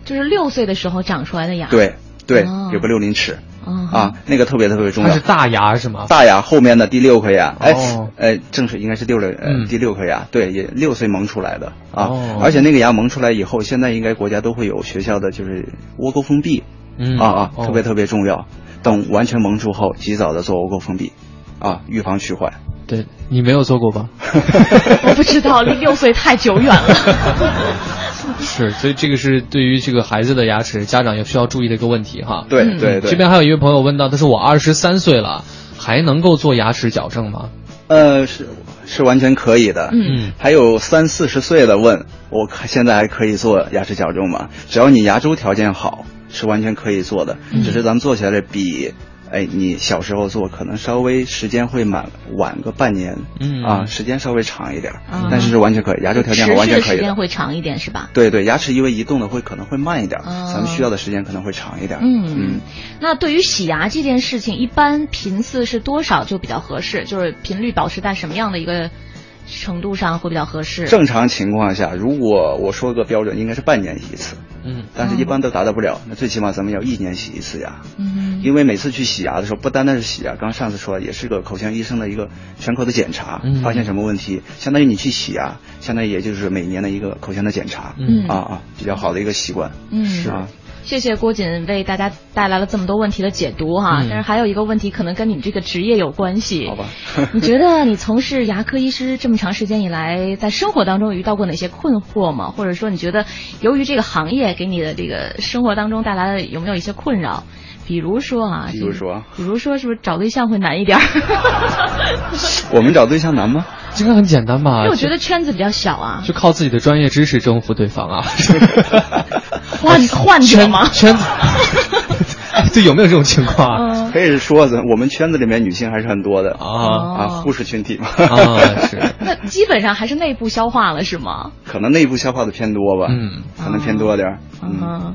[0.05, 1.69] 就是六岁的时候长出来的牙。
[1.69, 1.95] 对。
[2.25, 5.11] 对，有个六龄齿啊，那个特别特别重要。
[5.11, 6.07] 它是大牙是吗？
[6.09, 7.75] 大牙后面的第六颗牙，哎，
[8.17, 9.31] 哎，正是应该是六六
[9.69, 12.11] 第六颗牙，对，也六岁萌出来的啊。
[12.41, 16.63] 而且那个牙萌出来以后，现在应该国家都会有学校的就是窝沟封闭，
[17.19, 18.47] 啊啊，特别特别重要。
[18.83, 21.13] 等完全萌出后，及早的做窝沟封闭，
[21.61, 22.55] 啊，预防龋坏。
[22.93, 24.11] 对你没有做过吧？
[24.21, 26.95] 我不知道，离六岁太久远了。
[28.39, 32.45] 是，所以这个是对于这个孩子的牙齿，家长也需要注意的一个问题哈。
[32.51, 33.11] 对对对。
[33.11, 35.43] 这边还有一位朋友问到，他说我二十三岁了，
[35.79, 37.49] 还能够做牙齿矫正吗？
[37.89, 38.47] 呃，是
[38.85, 39.89] 是完全可以的。
[39.95, 40.33] 嗯。
[40.37, 44.51] 还有三四十岁的问，我现在还可以做牙齿矫正吗？
[44.69, 47.39] 只要你牙周条件好，是完全可以做的。
[47.65, 48.93] 只是咱们做起来比。
[49.33, 54.93] 哎，你小时候做可能稍微时间会满晚个半年，嗯啊，时间稍微长一点，
[55.31, 56.97] 但是是完全可以，牙周条件完全可以。
[56.97, 58.11] 时间会长一点是吧？
[58.13, 61.99] 对对，牙齿因为移动的会可能会慢一点，咱们需要的时间可能会长一点。
[62.03, 62.61] 嗯嗯。
[63.01, 67.05] 那对于洗牙这件事情，一般频次是多少就比较合适？
[67.05, 68.91] 就是频率保持在什么样的一个？
[69.45, 70.87] 程度上会比较合适。
[70.87, 74.37] 正常情况下，如果我说个标准，应该是半年洗一次。
[74.65, 76.01] 嗯，但是一般都达到不了。
[76.09, 77.81] 那最起码咱们要一年洗一次牙。
[77.97, 87.95] 嗯，因为每次去洗牙的时候，不单单是洗牙，刚上次说也是个口腔医生的一个全口的检查，发现什么问题，相当于你去洗牙，相当于也就是每年的一个口腔的检查。
[87.99, 89.73] 嗯啊啊，比较好的一个习惯。
[89.91, 90.49] 嗯，是啊。
[90.83, 96.67] 谢谢郭锦为大家带来了这么多问题的解读哈，但是还有一个问题可能跟你们这个职业有关系。
[96.69, 96.85] 好吧，
[97.33, 102.51] 你觉得你从事牙科医师这么长时间以来，在生活当中遇到过哪些困惑吗？
[102.51, 103.25] 或者说你觉得
[103.61, 107.45] 由于这个行业给你的这个生活当中带来的有没有一些困扰？
[107.87, 110.99] 比如说啊，比如说，比如说是不是找对象会难一点？
[112.73, 113.67] 我们找对象难吗？
[113.95, 114.79] 这个很简单吧？
[114.79, 118.25] 因为我觉得圈子比较小啊，就靠自己的专业知识征服对方啊。
[119.81, 120.89] 换换者吗？
[120.93, 121.25] 圈子，
[122.75, 124.11] 对，有没有这种情况？
[124.13, 128.07] 可以说，我们圈子里面女性还是很多的啊啊，护士群体嘛。
[128.09, 128.99] 啊，是。
[129.21, 131.53] 那基本上还是内部消化了，是吗？
[131.67, 135.15] 可能内部消化的偏多吧，嗯，可能偏多点儿，嗯。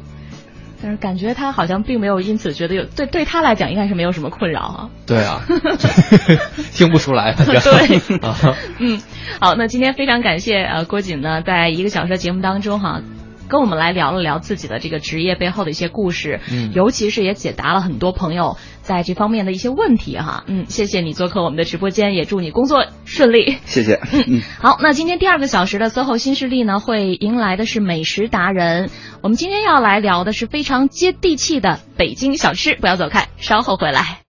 [0.81, 4.89] 但是感觉他好像并没有因此觉得有对对他来讲应该是没有什么困扰啊。
[5.05, 5.41] 对啊，
[6.73, 7.33] 听不出来。
[7.33, 8.01] 对，
[8.79, 9.01] 嗯，
[9.39, 13.01] 好，那今天非常感谢呃郭锦呢，在一个小时的节目当中哈。
[13.47, 24.23] 跟我们来聊了聊自己的这个职业背后的一些故事，嗯，尤其是也解答了很多朋友在这方面的一些问题哈，嗯，谢谢你做客我们的直播间，也祝你工作顺利，谢谢，嗯。
[24.27, 28.89] 嗯，好，那今天第二个小时的 SOHO 新势力呢，会迎来的是美食达人，
[29.21, 34.26] 我们今天要来聊的是非常接地气的北京小吃，不要走开，稍后回来。